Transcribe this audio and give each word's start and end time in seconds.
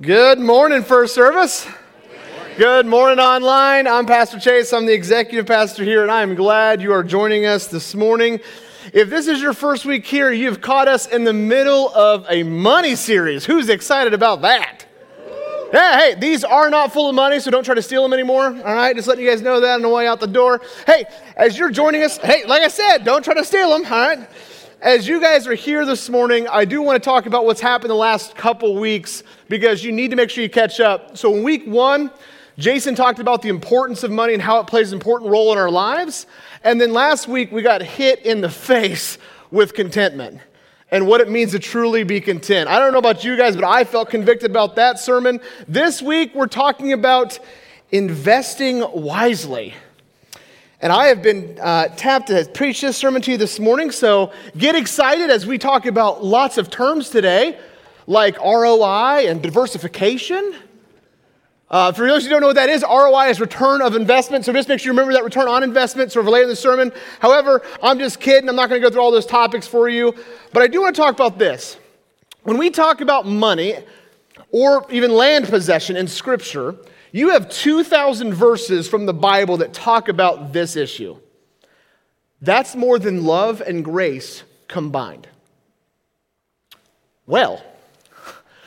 Good 0.00 0.40
morning, 0.40 0.82
First 0.82 1.14
Service. 1.14 1.68
Good 2.56 2.84
morning 2.84 3.20
online. 3.20 3.86
I'm 3.86 4.06
Pastor 4.06 4.40
Chase. 4.40 4.72
I'm 4.72 4.86
the 4.86 4.92
executive 4.92 5.46
pastor 5.46 5.84
here, 5.84 6.02
and 6.02 6.10
I'm 6.10 6.34
glad 6.34 6.82
you 6.82 6.92
are 6.92 7.04
joining 7.04 7.46
us 7.46 7.68
this 7.68 7.94
morning. 7.94 8.40
If 8.92 9.08
this 9.08 9.28
is 9.28 9.40
your 9.40 9.52
first 9.52 9.84
week 9.84 10.04
here, 10.04 10.32
you've 10.32 10.60
caught 10.60 10.88
us 10.88 11.06
in 11.06 11.22
the 11.22 11.32
middle 11.32 11.94
of 11.94 12.26
a 12.28 12.42
money 12.42 12.96
series. 12.96 13.44
Who's 13.44 13.68
excited 13.68 14.14
about 14.14 14.42
that? 14.42 14.84
Yeah, 15.72 15.96
hey, 16.00 16.14
these 16.16 16.42
are 16.42 16.70
not 16.70 16.92
full 16.92 17.08
of 17.08 17.14
money, 17.14 17.38
so 17.38 17.52
don't 17.52 17.62
try 17.62 17.76
to 17.76 17.82
steal 17.82 18.02
them 18.02 18.12
anymore. 18.12 18.46
All 18.46 18.74
right, 18.74 18.96
just 18.96 19.06
letting 19.06 19.22
you 19.22 19.30
guys 19.30 19.42
know 19.42 19.60
that 19.60 19.76
on 19.76 19.82
the 19.82 19.88
way 19.88 20.08
out 20.08 20.18
the 20.18 20.26
door. 20.26 20.60
Hey, 20.88 21.04
as 21.36 21.56
you're 21.56 21.70
joining 21.70 22.02
us, 22.02 22.18
hey, 22.18 22.44
like 22.46 22.62
I 22.62 22.68
said, 22.68 23.04
don't 23.04 23.24
try 23.24 23.34
to 23.34 23.44
steal 23.44 23.70
them. 23.70 23.84
All 23.84 24.08
right. 24.08 24.28
As 24.84 25.08
you 25.08 25.18
guys 25.18 25.46
are 25.46 25.54
here 25.54 25.86
this 25.86 26.10
morning, 26.10 26.46
I 26.46 26.66
do 26.66 26.82
want 26.82 27.02
to 27.02 27.04
talk 27.04 27.24
about 27.24 27.46
what's 27.46 27.62
happened 27.62 27.88
the 27.88 27.94
last 27.94 28.34
couple 28.34 28.76
weeks 28.76 29.22
because 29.48 29.84
you 29.84 29.92
need 29.92 30.10
to 30.10 30.16
make 30.16 30.30
sure 30.30 30.42
you 30.42 30.50
catch 30.50 30.80
up. 30.80 31.16
So, 31.16 31.34
in 31.34 31.42
week 31.42 31.66
one, 31.66 32.10
Jason 32.58 32.94
talked 32.94 33.18
about 33.18 33.42
the 33.42 33.48
importance 33.48 34.02
of 34.04 34.10
money 34.10 34.32
and 34.32 34.42
how 34.42 34.60
it 34.60 34.66
plays 34.66 34.92
an 34.92 34.98
important 34.98 35.30
role 35.30 35.52
in 35.52 35.58
our 35.58 35.70
lives. 35.70 36.26
And 36.62 36.80
then 36.80 36.92
last 36.92 37.26
week, 37.26 37.50
we 37.50 37.62
got 37.62 37.82
hit 37.82 38.24
in 38.24 38.40
the 38.40 38.50
face 38.50 39.18
with 39.50 39.74
contentment 39.74 40.40
and 40.90 41.06
what 41.06 41.20
it 41.20 41.28
means 41.28 41.52
to 41.52 41.58
truly 41.58 42.04
be 42.04 42.20
content. 42.20 42.68
I 42.68 42.78
don't 42.78 42.92
know 42.92 42.98
about 42.98 43.24
you 43.24 43.36
guys, 43.36 43.56
but 43.56 43.64
I 43.64 43.84
felt 43.84 44.10
convicted 44.10 44.50
about 44.50 44.76
that 44.76 44.98
sermon. 44.98 45.40
This 45.66 46.00
week, 46.00 46.34
we're 46.34 46.46
talking 46.46 46.92
about 46.92 47.38
investing 47.90 48.84
wisely. 48.92 49.74
And 50.80 50.92
I 50.92 51.06
have 51.06 51.22
been 51.22 51.58
uh, 51.60 51.88
tapped 51.96 52.28
to 52.28 52.48
preach 52.52 52.82
this 52.82 52.96
sermon 52.96 53.22
to 53.22 53.32
you 53.32 53.36
this 53.36 53.58
morning, 53.58 53.90
so 53.90 54.32
get 54.56 54.74
excited 54.74 55.30
as 55.30 55.46
we 55.46 55.56
talk 55.56 55.86
about 55.86 56.22
lots 56.22 56.58
of 56.58 56.70
terms 56.70 57.08
today, 57.08 57.58
like 58.06 58.38
ROI 58.38 59.28
and 59.28 59.42
diversification. 59.42 60.54
Uh, 61.70 61.92
for 61.92 62.06
those 62.06 62.24
who 62.24 62.30
don't 62.30 62.40
know 62.40 62.48
what 62.48 62.56
that 62.56 62.68
is, 62.68 62.82
ROI 62.82 63.30
is 63.30 63.40
return 63.40 63.82
of 63.82 63.96
investment. 63.96 64.44
So 64.44 64.52
just 64.52 64.68
make 64.68 64.80
sure 64.80 64.92
you 64.92 64.98
remember 64.98 65.14
that 65.14 65.24
return 65.24 65.48
on 65.48 65.62
investment 65.62 66.12
sort 66.12 66.26
of 66.26 66.32
later 66.32 66.44
in 66.44 66.48
the 66.50 66.56
sermon. 66.56 66.92
However, 67.20 67.62
I'm 67.82 67.98
just 67.98 68.20
kidding. 68.20 68.48
I'm 68.48 68.56
not 68.56 68.68
going 68.68 68.80
to 68.80 68.86
go 68.86 68.92
through 68.92 69.02
all 69.02 69.10
those 69.10 69.26
topics 69.26 69.66
for 69.66 69.88
you. 69.88 70.14
But 70.52 70.62
I 70.62 70.66
do 70.66 70.82
want 70.82 70.94
to 70.94 71.02
talk 71.02 71.14
about 71.14 71.38
this. 71.38 71.78
When 72.42 72.58
we 72.58 72.70
talk 72.70 73.00
about 73.00 73.26
money 73.26 73.76
or 74.50 74.86
even 74.90 75.12
land 75.12 75.46
possession 75.46 75.96
in 75.96 76.06
Scripture, 76.06 76.76
you 77.10 77.30
have 77.30 77.48
2,000 77.48 78.34
verses 78.34 78.88
from 78.88 79.06
the 79.06 79.14
Bible 79.14 79.56
that 79.56 79.72
talk 79.72 80.08
about 80.08 80.52
this 80.52 80.76
issue. 80.76 81.16
That's 82.40 82.76
more 82.76 82.98
than 82.98 83.24
love 83.24 83.62
and 83.62 83.84
grace 83.84 84.42
combined. 84.68 85.26
Well, 87.26 87.64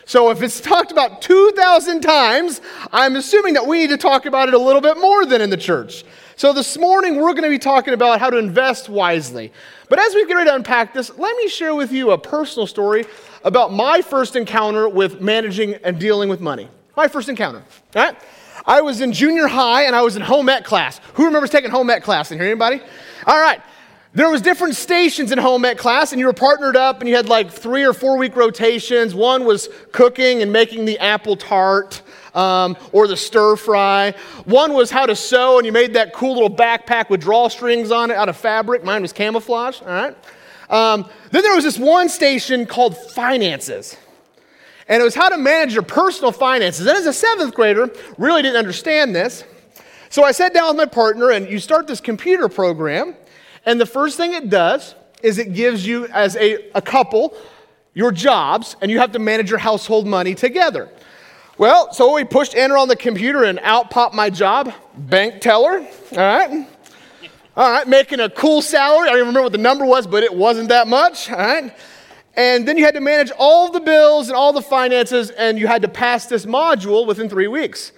so 0.07 0.31
if 0.31 0.41
it's 0.41 0.61
talked 0.61 0.93
about 0.93 1.21
2,000 1.21 1.99
times, 1.99 2.61
I'm 2.93 3.17
assuming 3.17 3.55
that 3.55 3.67
we 3.67 3.79
need 3.79 3.89
to 3.89 3.97
talk 3.97 4.25
about 4.25 4.47
it 4.47 4.53
a 4.53 4.57
little 4.57 4.79
bit 4.79 4.97
more 4.97 5.25
than 5.25 5.41
in 5.41 5.49
the 5.49 5.57
church. 5.57 6.05
So 6.37 6.53
this 6.53 6.77
morning, 6.77 7.17
we're 7.17 7.33
going 7.33 7.43
to 7.43 7.49
be 7.49 7.59
talking 7.59 7.93
about 7.93 8.21
how 8.21 8.29
to 8.29 8.37
invest 8.37 8.87
wisely. 8.87 9.51
But 9.89 9.99
as 9.99 10.15
we 10.15 10.25
get 10.25 10.35
ready 10.35 10.49
to 10.49 10.55
unpack 10.55 10.93
this, 10.93 11.11
let 11.17 11.35
me 11.35 11.49
share 11.49 11.75
with 11.75 11.91
you 11.91 12.11
a 12.11 12.17
personal 12.17 12.67
story 12.67 13.03
about 13.43 13.73
my 13.73 14.01
first 14.01 14.37
encounter 14.37 14.87
with 14.87 15.19
managing 15.19 15.73
and 15.75 15.99
dealing 15.99 16.29
with 16.29 16.39
money. 16.39 16.69
My 16.95 17.09
first 17.09 17.27
encounter, 17.27 17.65
all 17.93 18.01
right? 18.01 18.15
I 18.65 18.79
was 18.79 19.01
in 19.01 19.11
junior 19.11 19.47
high 19.47 19.83
and 19.83 19.95
I 19.95 20.03
was 20.03 20.15
in 20.15 20.21
home 20.21 20.47
ec 20.47 20.63
class. 20.63 21.01
Who 21.15 21.25
remembers 21.25 21.49
taking 21.49 21.69
home 21.69 21.89
ec 21.89 22.03
class 22.03 22.31
in 22.31 22.37
here? 22.37 22.47
Anybody? 22.47 22.81
All 23.25 23.41
right. 23.41 23.61
There 24.13 24.29
was 24.29 24.41
different 24.41 24.75
stations 24.75 25.31
in 25.31 25.37
home 25.37 25.63
ec 25.65 25.77
class, 25.77 26.11
and 26.11 26.19
you 26.19 26.25
were 26.25 26.33
partnered 26.33 26.75
up, 26.75 27.01
and 27.01 27.09
you 27.09 27.15
had 27.15 27.29
like 27.29 27.51
three 27.51 27.83
or 27.83 27.93
four 27.93 28.17
week 28.17 28.35
rotations. 28.35 29.13
One 29.13 29.45
was 29.45 29.69
cooking 29.91 30.41
and 30.41 30.51
making 30.51 30.85
the 30.85 30.97
apple 30.99 31.35
tart 31.35 32.01
um, 32.33 32.77
or 32.91 33.07
the 33.07 33.17
stir 33.17 33.55
fry. 33.55 34.13
One 34.45 34.73
was 34.73 34.89
how 34.89 35.05
to 35.05 35.15
sew, 35.15 35.57
and 35.57 35.65
you 35.65 35.71
made 35.71 35.93
that 35.93 36.13
cool 36.13 36.33
little 36.33 36.49
backpack 36.49 37.09
with 37.09 37.21
drawstrings 37.21 37.95
on 37.95 38.09
it 38.11 38.17
out 38.17 38.29
of 38.29 38.37
fabric. 38.37 38.83
Mine 38.83 39.01
was 39.01 39.13
camouflage. 39.13 39.81
All 39.81 39.87
right. 39.87 40.15
Um, 40.69 41.09
then 41.31 41.43
there 41.43 41.55
was 41.55 41.63
this 41.63 41.77
one 41.77 42.09
station 42.09 42.65
called 42.65 42.97
finances 42.97 43.95
and 44.87 45.01
it 45.01 45.03
was 45.03 45.15
how 45.15 45.29
to 45.29 45.37
manage 45.37 45.73
your 45.73 45.83
personal 45.83 46.31
finances. 46.31 46.87
And 46.87 46.97
as 46.97 47.05
a 47.05 47.13
seventh 47.13 47.53
grader, 47.53 47.89
really 48.17 48.41
didn't 48.41 48.57
understand 48.57 49.15
this. 49.15 49.43
So 50.09 50.23
I 50.23 50.31
sat 50.31 50.53
down 50.53 50.69
with 50.69 50.77
my 50.77 50.85
partner, 50.85 51.31
and 51.31 51.49
you 51.49 51.59
start 51.59 51.87
this 51.87 51.99
computer 51.99 52.47
program, 52.47 53.15
and 53.67 53.79
the 53.79 53.85
first 53.85 54.17
thing 54.17 54.33
it 54.33 54.49
does 54.49 54.95
is 55.21 55.37
it 55.37 55.53
gives 55.53 55.85
you, 55.85 56.07
as 56.07 56.35
a, 56.37 56.71
a 56.73 56.81
couple, 56.81 57.37
your 57.93 58.11
jobs, 58.11 58.75
and 58.81 58.89
you 58.89 58.99
have 58.99 59.11
to 59.11 59.19
manage 59.19 59.49
your 59.49 59.59
household 59.59 60.07
money 60.07 60.33
together. 60.33 60.89
Well, 61.57 61.91
so 61.91 62.13
we 62.13 62.23
pushed 62.23 62.55
enter 62.55 62.77
on 62.77 62.87
the 62.87 62.95
computer, 62.95 63.43
and 63.43 63.59
out 63.63 63.89
popped 63.89 64.15
my 64.15 64.29
job, 64.29 64.71
bank 64.95 65.41
teller. 65.41 65.85
All 66.11 66.17
right. 66.17 66.67
All 67.57 67.71
right, 67.71 67.87
making 67.87 68.19
a 68.19 68.29
cool 68.29 68.61
salary. 68.61 69.09
I 69.09 69.11
don't 69.11 69.17
even 69.17 69.27
remember 69.27 69.41
what 69.41 69.51
the 69.51 69.57
number 69.57 69.83
was, 69.83 70.07
but 70.07 70.23
it 70.23 70.33
wasn't 70.33 70.69
that 70.69 70.87
much. 70.87 71.29
All 71.29 71.37
right. 71.37 71.75
And 72.35 72.67
then 72.67 72.77
you 72.77 72.85
had 72.85 72.93
to 72.93 73.01
manage 73.01 73.31
all 73.31 73.71
the 73.71 73.79
bills 73.79 74.27
and 74.27 74.37
all 74.37 74.53
the 74.53 74.61
finances, 74.61 75.31
and 75.31 75.59
you 75.59 75.65
had 75.67 75.81
to 75.81 75.87
pass 75.89 76.27
this 76.27 76.45
module 76.45 77.05
within 77.05 77.27
three 77.27 77.47
weeks. 77.47 77.91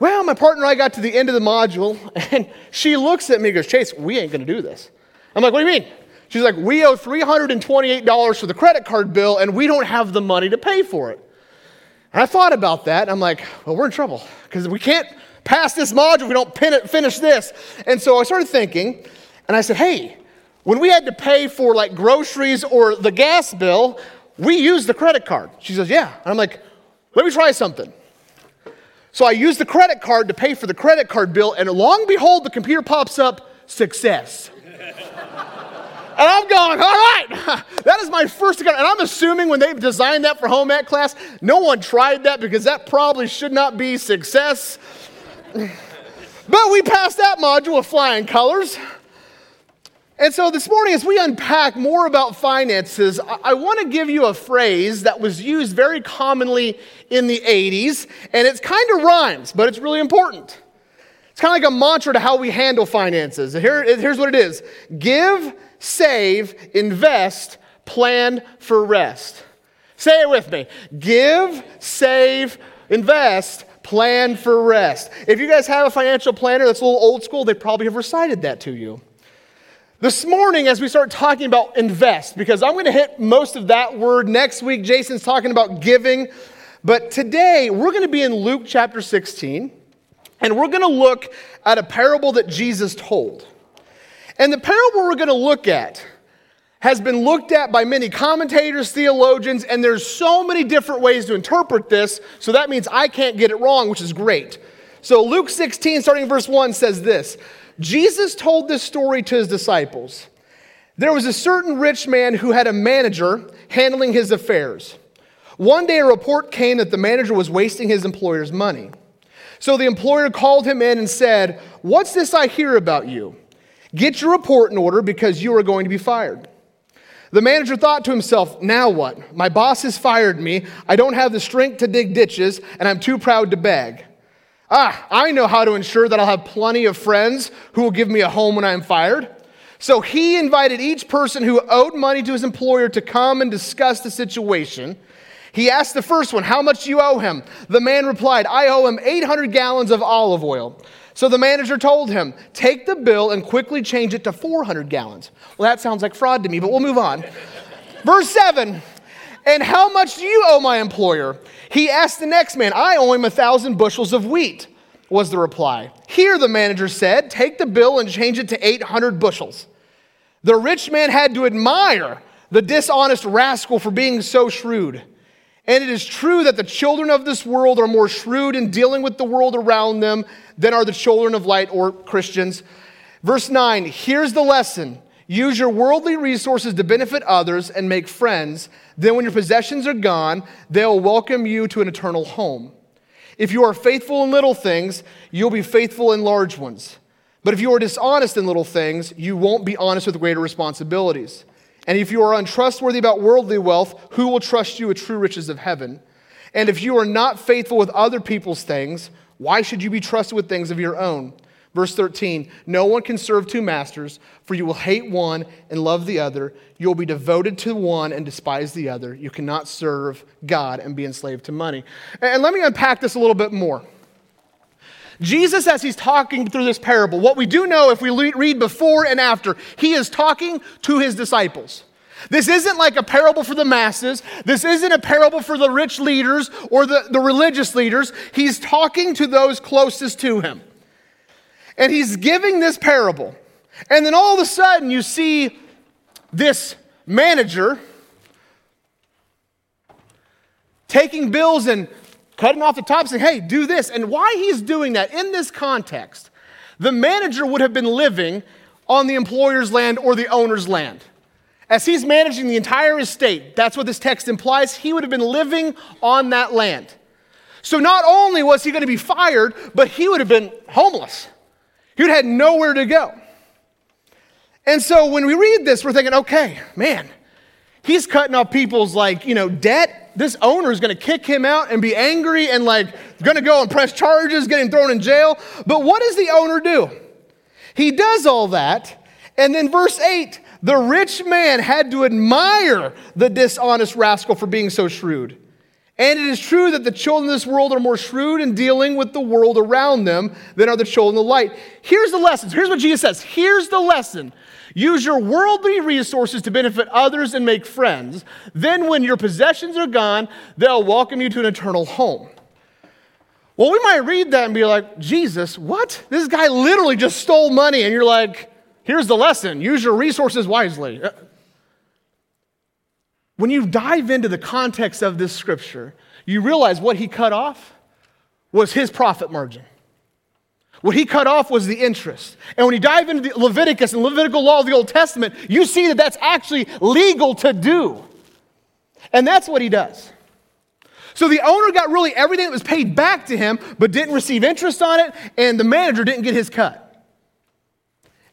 Well, 0.00 0.24
my 0.24 0.34
partner 0.34 0.64
and 0.64 0.70
I 0.70 0.74
got 0.74 0.94
to 0.94 1.00
the 1.00 1.14
end 1.14 1.28
of 1.28 1.34
the 1.34 1.40
module, 1.40 1.98
and 2.32 2.48
she 2.70 2.96
looks 2.96 3.28
at 3.28 3.40
me 3.40 3.50
and 3.50 3.56
goes, 3.56 3.66
Chase, 3.66 3.92
we 3.94 4.18
ain't 4.18 4.32
gonna 4.32 4.46
do 4.46 4.62
this. 4.62 4.90
I'm 5.34 5.42
like, 5.42 5.52
what 5.52 5.60
do 5.60 5.66
you 5.66 5.80
mean? 5.80 5.88
She's 6.28 6.42
like, 6.42 6.56
we 6.56 6.84
owe 6.84 6.96
$328 6.96 8.40
for 8.40 8.46
the 8.46 8.54
credit 8.54 8.84
card 8.84 9.12
bill, 9.12 9.38
and 9.38 9.54
we 9.54 9.66
don't 9.66 9.84
have 9.84 10.12
the 10.12 10.20
money 10.20 10.48
to 10.48 10.58
pay 10.58 10.82
for 10.82 11.10
it. 11.10 11.20
And 12.12 12.22
I 12.22 12.26
thought 12.26 12.52
about 12.52 12.84
that. 12.86 13.08
I'm 13.08 13.20
like, 13.20 13.44
well, 13.66 13.76
we're 13.76 13.86
in 13.86 13.90
trouble 13.90 14.22
because 14.44 14.68
we 14.68 14.78
can't 14.78 15.06
pass 15.44 15.74
this 15.74 15.92
module 15.92 16.22
if 16.22 16.28
we 16.28 16.34
don't 16.34 16.62
it, 16.62 16.88
finish 16.88 17.18
this. 17.18 17.52
And 17.86 18.00
so 18.00 18.18
I 18.18 18.22
started 18.22 18.48
thinking, 18.48 19.04
and 19.48 19.56
I 19.56 19.60
said, 19.60 19.76
hey, 19.76 20.16
when 20.64 20.78
we 20.78 20.88
had 20.88 21.04
to 21.06 21.12
pay 21.12 21.46
for 21.46 21.74
like 21.74 21.94
groceries 21.94 22.64
or 22.64 22.96
the 22.96 23.12
gas 23.12 23.54
bill, 23.54 24.00
we 24.38 24.56
used 24.56 24.88
the 24.88 24.94
credit 24.94 25.24
card. 25.24 25.50
She 25.60 25.74
says, 25.74 25.88
Yeah. 25.88 26.12
And 26.12 26.26
I'm 26.26 26.36
like, 26.36 26.60
Let 27.14 27.24
me 27.24 27.30
try 27.30 27.52
something. 27.52 27.92
So 29.12 29.24
I 29.26 29.30
used 29.30 29.60
the 29.60 29.66
credit 29.66 30.00
card 30.00 30.26
to 30.26 30.34
pay 30.34 30.54
for 30.54 30.66
the 30.66 30.74
credit 30.74 31.08
card 31.08 31.32
bill, 31.32 31.52
and 31.52 31.70
long 31.70 32.04
behold, 32.08 32.44
the 32.44 32.50
computer 32.50 32.82
pops 32.82 33.18
up 33.18 33.48
success. 33.66 34.50
And 36.16 36.28
I'm 36.28 36.48
going, 36.48 36.80
all 36.80 36.86
right, 36.86 37.64
that 37.84 38.00
is 38.00 38.10
my 38.10 38.26
first 38.26 38.60
account. 38.60 38.78
And 38.78 38.86
I'm 38.86 39.00
assuming 39.00 39.48
when 39.48 39.60
they 39.60 39.74
designed 39.74 40.24
that 40.24 40.38
for 40.38 40.48
home 40.48 40.70
ec 40.70 40.86
class, 40.86 41.14
no 41.40 41.58
one 41.58 41.80
tried 41.80 42.24
that 42.24 42.40
because 42.40 42.64
that 42.64 42.86
probably 42.86 43.26
should 43.26 43.52
not 43.52 43.76
be 43.76 43.96
success. 43.98 44.78
But 46.46 46.70
we 46.70 46.82
passed 46.82 47.16
that 47.18 47.38
module 47.38 47.78
with 47.78 47.86
flying 47.86 48.26
colors. 48.26 48.76
And 50.18 50.32
so 50.32 50.50
this 50.50 50.68
morning, 50.68 50.94
as 50.94 51.04
we 51.04 51.18
unpack 51.18 51.74
more 51.74 52.06
about 52.06 52.36
finances, 52.36 53.18
I, 53.42 53.54
want 53.54 53.80
to 53.80 53.88
give 53.88 54.08
you 54.08 54.26
a 54.26 54.34
phrase 54.34 55.02
that 55.02 55.18
was 55.18 55.42
used 55.42 55.74
very 55.74 56.00
commonly 56.00 56.78
in 57.10 57.26
the 57.26 57.40
80s, 57.40 58.06
and 58.32 58.46
it's 58.46 58.60
kind 58.60 58.90
of 58.94 59.02
rhymes, 59.02 59.52
but 59.52 59.68
it's 59.68 59.78
really 59.78 59.98
important. 59.98 60.62
It's 61.32 61.40
kind 61.40 61.56
of 61.56 61.62
like 61.62 61.68
a 61.68 61.76
mantra 61.76 62.12
to 62.12 62.20
how 62.20 62.36
we 62.36 62.50
handle 62.50 62.86
finances. 62.86 63.54
Here, 63.54 63.82
here's 63.96 64.18
what 64.18 64.28
it 64.28 64.36
is 64.36 64.62
give, 64.98 65.52
save, 65.84 66.54
invest, 66.74 67.58
plan 67.84 68.42
for 68.58 68.84
rest. 68.84 69.44
Say 69.96 70.22
it 70.22 70.28
with 70.28 70.50
me 70.50 70.66
give, 70.98 71.62
save, 71.78 72.58
invest, 72.88 73.64
plan 73.82 74.36
for 74.36 74.62
rest. 74.62 75.10
If 75.28 75.38
you 75.38 75.48
guys 75.48 75.66
have 75.66 75.86
a 75.86 75.90
financial 75.90 76.32
planner 76.32 76.64
that's 76.66 76.80
a 76.80 76.84
little 76.84 76.98
old 76.98 77.22
school, 77.22 77.44
they 77.44 77.54
probably 77.54 77.86
have 77.86 77.96
recited 77.96 78.42
that 78.42 78.60
to 78.60 78.72
you. 78.72 79.00
This 80.00 80.24
morning, 80.24 80.66
as 80.68 80.80
we 80.80 80.88
start 80.88 81.10
talking 81.10 81.46
about 81.46 81.76
invest, 81.76 82.36
because 82.36 82.62
I'm 82.62 82.72
going 82.72 82.84
to 82.86 82.92
hit 82.92 83.20
most 83.20 83.56
of 83.56 83.68
that 83.68 83.96
word 83.96 84.28
next 84.28 84.62
week, 84.62 84.82
Jason's 84.82 85.22
talking 85.22 85.50
about 85.50 85.80
giving. 85.80 86.28
But 86.82 87.10
today, 87.10 87.70
we're 87.70 87.90
going 87.90 88.02
to 88.02 88.08
be 88.08 88.22
in 88.22 88.34
Luke 88.34 88.62
chapter 88.66 89.00
16, 89.00 89.70
and 90.40 90.56
we're 90.56 90.68
going 90.68 90.82
to 90.82 90.88
look 90.88 91.32
at 91.64 91.78
a 91.78 91.82
parable 91.82 92.32
that 92.32 92.48
Jesus 92.48 92.94
told. 92.94 93.46
And 94.38 94.52
the 94.52 94.58
parable 94.58 95.04
we're 95.04 95.14
going 95.14 95.28
to 95.28 95.34
look 95.34 95.68
at 95.68 96.04
has 96.80 97.00
been 97.00 97.24
looked 97.24 97.50
at 97.52 97.72
by 97.72 97.84
many 97.84 98.10
commentators, 98.10 98.92
theologians, 98.92 99.64
and 99.64 99.82
there's 99.82 100.06
so 100.06 100.44
many 100.44 100.64
different 100.64 101.00
ways 101.00 101.24
to 101.24 101.34
interpret 101.34 101.88
this, 101.88 102.20
so 102.40 102.52
that 102.52 102.68
means 102.68 102.86
I 102.88 103.08
can't 103.08 103.38
get 103.38 103.50
it 103.50 103.56
wrong, 103.56 103.88
which 103.88 104.02
is 104.02 104.12
great. 104.12 104.58
So 105.00 105.24
Luke 105.24 105.48
16, 105.48 106.02
starting 106.02 106.28
verse 106.28 106.48
1, 106.48 106.72
says 106.72 107.02
this 107.02 107.38
Jesus 107.80 108.34
told 108.34 108.68
this 108.68 108.82
story 108.82 109.22
to 109.22 109.36
his 109.36 109.48
disciples. 109.48 110.26
There 110.96 111.12
was 111.12 111.26
a 111.26 111.32
certain 111.32 111.78
rich 111.78 112.06
man 112.06 112.34
who 112.34 112.52
had 112.52 112.66
a 112.66 112.72
manager 112.72 113.50
handling 113.68 114.12
his 114.12 114.30
affairs. 114.30 114.96
One 115.56 115.86
day, 115.86 115.98
a 115.98 116.04
report 116.04 116.50
came 116.50 116.78
that 116.78 116.90
the 116.90 116.96
manager 116.96 117.34
was 117.34 117.48
wasting 117.48 117.88
his 117.88 118.04
employer's 118.04 118.52
money. 118.52 118.90
So 119.58 119.76
the 119.76 119.86
employer 119.86 120.30
called 120.30 120.66
him 120.66 120.82
in 120.82 120.98
and 120.98 121.08
said, 121.08 121.60
What's 121.82 122.12
this 122.12 122.34
I 122.34 122.46
hear 122.46 122.76
about 122.76 123.08
you? 123.08 123.36
Get 123.94 124.20
your 124.20 124.32
report 124.32 124.72
in 124.72 124.78
order 124.78 125.02
because 125.02 125.42
you 125.42 125.54
are 125.54 125.62
going 125.62 125.84
to 125.84 125.88
be 125.90 125.98
fired. 125.98 126.48
The 127.30 127.42
manager 127.42 127.76
thought 127.76 128.04
to 128.04 128.10
himself, 128.10 128.60
Now 128.62 128.88
what? 128.88 129.34
My 129.34 129.48
boss 129.48 129.82
has 129.82 129.98
fired 129.98 130.40
me. 130.40 130.66
I 130.88 130.96
don't 130.96 131.14
have 131.14 131.32
the 131.32 131.40
strength 131.40 131.78
to 131.78 131.88
dig 131.88 132.14
ditches, 132.14 132.60
and 132.78 132.88
I'm 132.88 133.00
too 133.00 133.18
proud 133.18 133.50
to 133.50 133.56
beg. 133.56 134.04
Ah, 134.70 135.06
I 135.10 135.32
know 135.32 135.46
how 135.46 135.64
to 135.64 135.74
ensure 135.74 136.08
that 136.08 136.18
I'll 136.18 136.26
have 136.26 136.44
plenty 136.44 136.86
of 136.86 136.96
friends 136.96 137.50
who 137.72 137.82
will 137.82 137.90
give 137.90 138.08
me 138.08 138.20
a 138.20 138.28
home 138.28 138.56
when 138.56 138.64
I'm 138.64 138.82
fired. 138.82 139.28
So 139.78 140.00
he 140.00 140.38
invited 140.38 140.80
each 140.80 141.08
person 141.08 141.42
who 141.42 141.60
owed 141.68 141.94
money 141.94 142.22
to 142.22 142.32
his 142.32 142.44
employer 142.44 142.88
to 142.88 143.00
come 143.00 143.42
and 143.42 143.50
discuss 143.50 144.00
the 144.00 144.10
situation. 144.10 144.96
He 145.52 145.70
asked 145.70 145.94
the 145.94 146.02
first 146.02 146.32
one, 146.32 146.42
How 146.42 146.62
much 146.62 146.84
do 146.84 146.90
you 146.90 147.00
owe 147.00 147.18
him? 147.18 147.42
The 147.68 147.80
man 147.80 148.06
replied, 148.06 148.46
I 148.46 148.68
owe 148.68 148.86
him 148.86 148.98
800 149.00 149.52
gallons 149.52 149.90
of 149.90 150.02
olive 150.02 150.42
oil. 150.42 150.80
So 151.14 151.28
the 151.28 151.38
manager 151.38 151.78
told 151.78 152.10
him, 152.10 152.34
Take 152.52 152.86
the 152.86 152.96
bill 152.96 153.30
and 153.30 153.42
quickly 153.42 153.82
change 153.82 154.14
it 154.14 154.24
to 154.24 154.32
400 154.32 154.88
gallons. 154.88 155.30
Well, 155.56 155.68
that 155.70 155.80
sounds 155.80 156.02
like 156.02 156.14
fraud 156.14 156.42
to 156.42 156.48
me, 156.48 156.58
but 156.58 156.70
we'll 156.70 156.80
move 156.80 156.98
on. 156.98 157.24
Verse 158.04 158.28
7 158.30 158.82
And 159.46 159.62
how 159.62 159.92
much 159.92 160.16
do 160.16 160.24
you 160.24 160.44
owe 160.46 160.60
my 160.60 160.78
employer? 160.78 161.38
He 161.70 161.88
asked 161.88 162.20
the 162.20 162.26
next 162.26 162.56
man, 162.56 162.72
I 162.74 162.96
owe 162.96 163.12
him 163.12 163.24
a 163.24 163.30
thousand 163.30 163.78
bushels 163.78 164.12
of 164.12 164.26
wheat, 164.26 164.66
was 165.08 165.30
the 165.30 165.38
reply. 165.38 165.92
Here, 166.08 166.36
the 166.36 166.48
manager 166.48 166.88
said, 166.88 167.30
Take 167.30 167.58
the 167.58 167.66
bill 167.66 168.00
and 168.00 168.08
change 168.08 168.38
it 168.40 168.48
to 168.48 168.66
800 168.66 169.20
bushels. 169.20 169.66
The 170.42 170.56
rich 170.56 170.90
man 170.90 171.10
had 171.10 171.34
to 171.34 171.46
admire 171.46 172.22
the 172.50 172.60
dishonest 172.60 173.24
rascal 173.24 173.78
for 173.78 173.90
being 173.90 174.20
so 174.20 174.48
shrewd. 174.48 175.02
And 175.66 175.82
it 175.82 175.88
is 175.88 176.04
true 176.04 176.44
that 176.44 176.56
the 176.56 176.62
children 176.62 177.08
of 177.08 177.24
this 177.24 177.46
world 177.46 177.78
are 177.78 177.86
more 177.86 178.08
shrewd 178.08 178.54
in 178.54 178.70
dealing 178.70 179.02
with 179.02 179.16
the 179.16 179.24
world 179.24 179.56
around 179.56 180.00
them 180.00 180.24
than 180.58 180.74
are 180.74 180.84
the 180.84 180.92
children 180.92 181.34
of 181.34 181.46
light 181.46 181.68
or 181.72 181.90
Christians. 181.90 182.62
Verse 183.22 183.48
9 183.48 183.86
here's 183.86 184.34
the 184.34 184.42
lesson 184.42 185.00
use 185.26 185.58
your 185.58 185.70
worldly 185.70 186.16
resources 186.16 186.74
to 186.74 186.84
benefit 186.84 187.22
others 187.22 187.70
and 187.70 187.88
make 187.88 188.08
friends. 188.08 188.68
Then, 188.98 189.16
when 189.16 189.24
your 189.24 189.32
possessions 189.32 189.86
are 189.86 189.94
gone, 189.94 190.42
they'll 190.68 191.00
welcome 191.00 191.46
you 191.46 191.66
to 191.68 191.80
an 191.80 191.88
eternal 191.88 192.26
home. 192.26 192.72
If 193.38 193.50
you 193.50 193.64
are 193.64 193.74
faithful 193.74 194.22
in 194.22 194.30
little 194.30 194.54
things, 194.54 195.02
you'll 195.30 195.50
be 195.50 195.62
faithful 195.62 196.12
in 196.12 196.22
large 196.22 196.58
ones. 196.58 196.98
But 197.42 197.54
if 197.54 197.60
you 197.60 197.72
are 197.74 197.78
dishonest 197.78 198.36
in 198.36 198.46
little 198.46 198.64
things, 198.64 199.12
you 199.16 199.36
won't 199.36 199.64
be 199.64 199.76
honest 199.76 200.06
with 200.06 200.20
greater 200.20 200.40
responsibilities. 200.40 201.44
And 201.86 201.98
if 201.98 202.10
you 202.10 202.22
are 202.22 202.34
untrustworthy 202.34 202.98
about 202.98 203.20
worldly 203.20 203.58
wealth, 203.58 203.94
who 204.12 204.28
will 204.28 204.40
trust 204.40 204.78
you 204.78 204.88
with 204.88 204.96
true 204.96 205.18
riches 205.18 205.48
of 205.48 205.58
heaven? 205.58 206.00
And 206.54 206.68
if 206.68 206.82
you 206.82 206.96
are 206.98 207.04
not 207.04 207.38
faithful 207.38 207.76
with 207.76 207.90
other 207.90 208.20
people's 208.20 208.62
things, 208.62 209.10
why 209.38 209.62
should 209.62 209.82
you 209.82 209.90
be 209.90 210.00
trusted 210.00 210.36
with 210.36 210.48
things 210.48 210.70
of 210.70 210.80
your 210.80 210.98
own? 210.98 211.34
Verse 211.74 211.94
13 211.94 212.48
No 212.66 212.84
one 212.86 213.02
can 213.02 213.18
serve 213.18 213.46
two 213.46 213.60
masters, 213.60 214.20
for 214.44 214.54
you 214.54 214.64
will 214.64 214.74
hate 214.74 215.10
one 215.10 215.44
and 215.68 215.82
love 215.82 216.06
the 216.06 216.20
other. 216.20 216.54
You 216.78 216.88
will 216.88 216.94
be 216.94 217.06
devoted 217.06 217.58
to 217.58 217.74
one 217.74 218.12
and 218.12 218.24
despise 218.24 218.72
the 218.72 218.88
other. 218.88 219.14
You 219.14 219.30
cannot 219.30 219.68
serve 219.68 220.24
God 220.46 220.78
and 220.80 220.94
be 220.94 221.04
enslaved 221.04 221.44
to 221.46 221.52
money. 221.52 221.84
And 222.22 222.42
let 222.42 222.54
me 222.54 222.62
unpack 222.62 223.00
this 223.00 223.16
a 223.16 223.18
little 223.18 223.34
bit 223.34 223.52
more. 223.52 223.84
Jesus, 225.20 225.66
as 225.66 225.82
he's 225.82 225.96
talking 225.96 226.48
through 226.48 226.64
this 226.64 226.78
parable, 226.78 227.20
what 227.20 227.36
we 227.36 227.46
do 227.46 227.66
know 227.66 227.90
if 227.90 228.00
we 228.00 228.10
read 228.32 228.58
before 228.58 229.06
and 229.06 229.20
after, 229.20 229.56
he 229.76 229.92
is 229.92 230.10
talking 230.10 230.60
to 230.82 230.98
his 230.98 231.14
disciples. 231.14 231.84
This 232.30 232.48
isn't 232.48 232.78
like 232.78 232.96
a 232.96 233.02
parable 233.02 233.44
for 233.44 233.54
the 233.54 233.64
masses. 233.64 234.22
This 234.44 234.64
isn't 234.64 234.92
a 234.92 234.98
parable 234.98 235.42
for 235.42 235.58
the 235.58 235.70
rich 235.70 236.00
leaders 236.00 236.50
or 236.70 236.86
the, 236.86 237.04
the 237.10 237.20
religious 237.20 237.74
leaders. 237.74 238.12
He's 238.32 238.58
talking 238.58 239.14
to 239.14 239.26
those 239.26 239.60
closest 239.60 240.20
to 240.20 240.40
him. 240.40 240.62
And 241.76 241.92
he's 241.92 242.16
giving 242.16 242.60
this 242.60 242.78
parable. 242.78 243.34
And 243.90 244.06
then 244.06 244.14
all 244.14 244.34
of 244.34 244.40
a 244.40 244.46
sudden, 244.46 244.90
you 244.90 245.02
see 245.02 245.58
this 246.32 246.76
manager 247.06 247.78
taking 250.88 251.30
bills 251.30 251.66
and 251.66 251.88
cutting 252.36 252.62
off 252.62 252.76
the 252.76 252.82
top, 252.82 253.08
saying, 253.08 253.20
hey, 253.20 253.40
do 253.40 253.66
this. 253.66 253.90
And 253.90 254.10
why 254.10 254.34
he's 254.36 254.62
doing 254.62 254.94
that 254.94 255.12
in 255.12 255.32
this 255.32 255.50
context, 255.50 256.30
the 256.78 256.92
manager 256.92 257.46
would 257.46 257.60
have 257.60 257.72
been 257.72 257.86
living 257.86 258.42
on 258.88 259.06
the 259.06 259.14
employer's 259.14 259.72
land 259.72 259.98
or 259.98 260.14
the 260.14 260.26
owner's 260.26 260.68
land. 260.68 261.04
As 261.70 261.86
he's 261.86 262.04
managing 262.04 262.46
the 262.46 262.56
entire 262.56 262.98
estate, 262.98 263.56
that's 263.56 263.76
what 263.76 263.86
this 263.86 263.98
text 263.98 264.28
implies, 264.28 264.76
he 264.76 264.92
would 264.92 265.02
have 265.02 265.10
been 265.10 265.20
living 265.20 265.74
on 266.02 266.30
that 266.30 266.52
land. 266.52 266.92
So 267.62 267.78
not 267.80 268.04
only 268.06 268.42
was 268.42 268.62
he 268.62 268.70
going 268.70 268.82
to 268.82 268.86
be 268.86 268.98
fired, 268.98 269.54
but 269.74 269.88
he 269.88 270.06
would 270.06 270.20
have 270.20 270.28
been 270.28 270.52
homeless. 270.68 271.28
He 271.96 272.02
would 272.02 272.10
have 272.10 272.24
had 272.24 272.26
nowhere 272.26 272.74
to 272.74 272.84
go. 272.84 273.18
And 274.66 274.82
so 274.82 275.10
when 275.10 275.24
we 275.26 275.34
read 275.34 275.64
this, 275.64 275.84
we're 275.84 275.92
thinking, 275.92 276.14
okay, 276.14 276.60
man, 276.76 277.08
he's 277.82 278.06
cutting 278.06 278.34
off 278.34 278.50
people's 278.50 278.94
like, 278.94 279.26
you 279.26 279.34
know, 279.34 279.48
debt 279.48 280.03
this 280.16 280.36
owner 280.42 280.70
is 280.70 280.80
going 280.80 280.94
to 280.94 281.00
kick 281.00 281.26
him 281.26 281.44
out 281.44 281.72
and 281.72 281.80
be 281.82 281.94
angry 281.94 282.50
and 282.50 282.64
like 282.64 282.88
going 283.22 283.36
to 283.36 283.42
go 283.42 283.62
and 283.62 283.70
press 283.70 283.92
charges, 283.92 284.46
get 284.46 284.60
him 284.60 284.70
thrown 284.70 284.90
in 284.90 285.00
jail. 285.00 285.38
But 285.66 285.82
what 285.82 286.02
does 286.02 286.16
the 286.16 286.30
owner 286.30 286.60
do? 286.60 286.90
He 287.74 287.90
does 287.90 288.26
all 288.26 288.48
that. 288.48 289.06
And 289.36 289.54
then 289.54 289.70
verse 289.70 289.98
8 289.98 290.40
the 290.64 290.76
rich 290.78 291.22
man 291.26 291.60
had 291.60 291.90
to 291.90 292.06
admire 292.06 292.94
the 293.14 293.28
dishonest 293.28 293.96
rascal 293.96 294.34
for 294.34 294.46
being 294.46 294.70
so 294.70 294.88
shrewd. 294.88 295.38
And 295.96 296.18
it 296.18 296.26
is 296.26 296.40
true 296.40 296.72
that 296.72 296.82
the 296.82 296.90
children 296.90 297.30
of 297.30 297.34
this 297.34 297.46
world 297.46 297.72
are 297.72 297.78
more 297.78 297.96
shrewd 297.96 298.40
in 298.40 298.56
dealing 298.56 298.96
with 298.96 299.12
the 299.12 299.20
world 299.20 299.56
around 299.56 300.04
them 300.04 300.34
than 300.56 300.68
are 300.68 300.76
the 300.76 300.84
children 300.84 301.16
of 301.16 301.24
the 301.24 301.28
light. 301.28 301.52
Here's 301.82 302.10
the 302.10 302.18
lesson. 302.18 302.50
Here's 302.50 302.68
what 302.68 302.80
Jesus 302.80 303.00
says. 303.00 303.22
Here's 303.22 303.68
the 303.68 303.78
lesson. 303.78 304.32
Use 304.74 305.04
your 305.04 305.20
worldly 305.20 305.78
resources 305.78 306.42
to 306.42 306.50
benefit 306.50 306.88
others 306.88 307.32
and 307.34 307.46
make 307.46 307.64
friends. 307.64 308.24
Then, 308.54 308.88
when 308.88 309.04
your 309.04 309.16
possessions 309.16 309.76
are 309.76 309.86
gone, 309.86 310.28
they'll 310.56 310.82
welcome 310.82 311.20
you 311.20 311.28
to 311.28 311.40
an 311.40 311.46
eternal 311.46 311.84
home. 311.84 312.28
Well, 313.56 313.70
we 313.70 313.78
might 313.84 313.98
read 313.98 314.32
that 314.32 314.46
and 314.46 314.54
be 314.54 314.64
like, 314.64 314.98
Jesus, 314.98 315.56
what? 315.56 316.02
This 316.08 316.26
guy 316.26 316.48
literally 316.48 316.96
just 316.96 317.18
stole 317.18 317.50
money. 317.50 317.84
And 317.84 317.92
you're 317.92 318.04
like, 318.04 318.52
here's 318.82 319.06
the 319.06 319.16
lesson 319.16 319.60
use 319.60 319.84
your 319.84 319.94
resources 319.94 320.48
wisely. 320.48 321.00
Uh, 321.00 321.10
When 323.36 323.50
you 323.50 323.66
dive 323.66 324.10
into 324.10 324.28
the 324.28 324.38
context 324.38 325.02
of 325.02 325.18
this 325.18 325.32
scripture, 325.32 325.94
you 326.24 326.40
realize 326.40 326.80
what 326.80 326.96
he 326.96 327.08
cut 327.08 327.32
off 327.32 327.74
was 328.52 328.72
his 328.72 328.90
profit 328.90 329.30
margin. 329.30 329.64
What 330.80 330.94
he 330.94 331.06
cut 331.06 331.26
off 331.26 331.50
was 331.50 331.66
the 331.66 331.80
interest. 331.80 332.36
And 332.56 332.66
when 332.66 332.74
you 332.74 332.80
dive 332.80 333.08
into 333.08 333.28
the 333.28 333.38
Leviticus 333.38 333.92
and 333.94 334.02
Levitical 334.02 334.44
law 334.44 334.60
of 334.60 334.66
the 334.66 334.72
Old 334.72 334.88
Testament, 334.88 335.34
you 335.48 335.64
see 335.64 335.88
that 335.88 335.96
that's 335.96 336.18
actually 336.20 336.68
legal 336.80 337.34
to 337.36 337.52
do. 337.52 338.04
And 339.12 339.26
that's 339.26 339.48
what 339.48 339.62
he 339.62 339.68
does. 339.68 340.12
So 341.14 341.28
the 341.28 341.40
owner 341.40 341.72
got 341.72 341.90
really 341.90 342.14
everything 342.14 342.46
that 342.46 342.52
was 342.52 342.62
paid 342.62 342.94
back 342.94 343.26
to 343.26 343.36
him, 343.36 343.58
but 343.78 343.92
didn't 343.92 344.14
receive 344.14 344.44
interest 344.44 344.82
on 344.82 345.00
it, 345.00 345.14
and 345.38 345.58
the 345.58 345.64
manager 345.64 346.04
didn't 346.04 346.22
get 346.22 346.34
his 346.34 346.50
cut. 346.50 346.80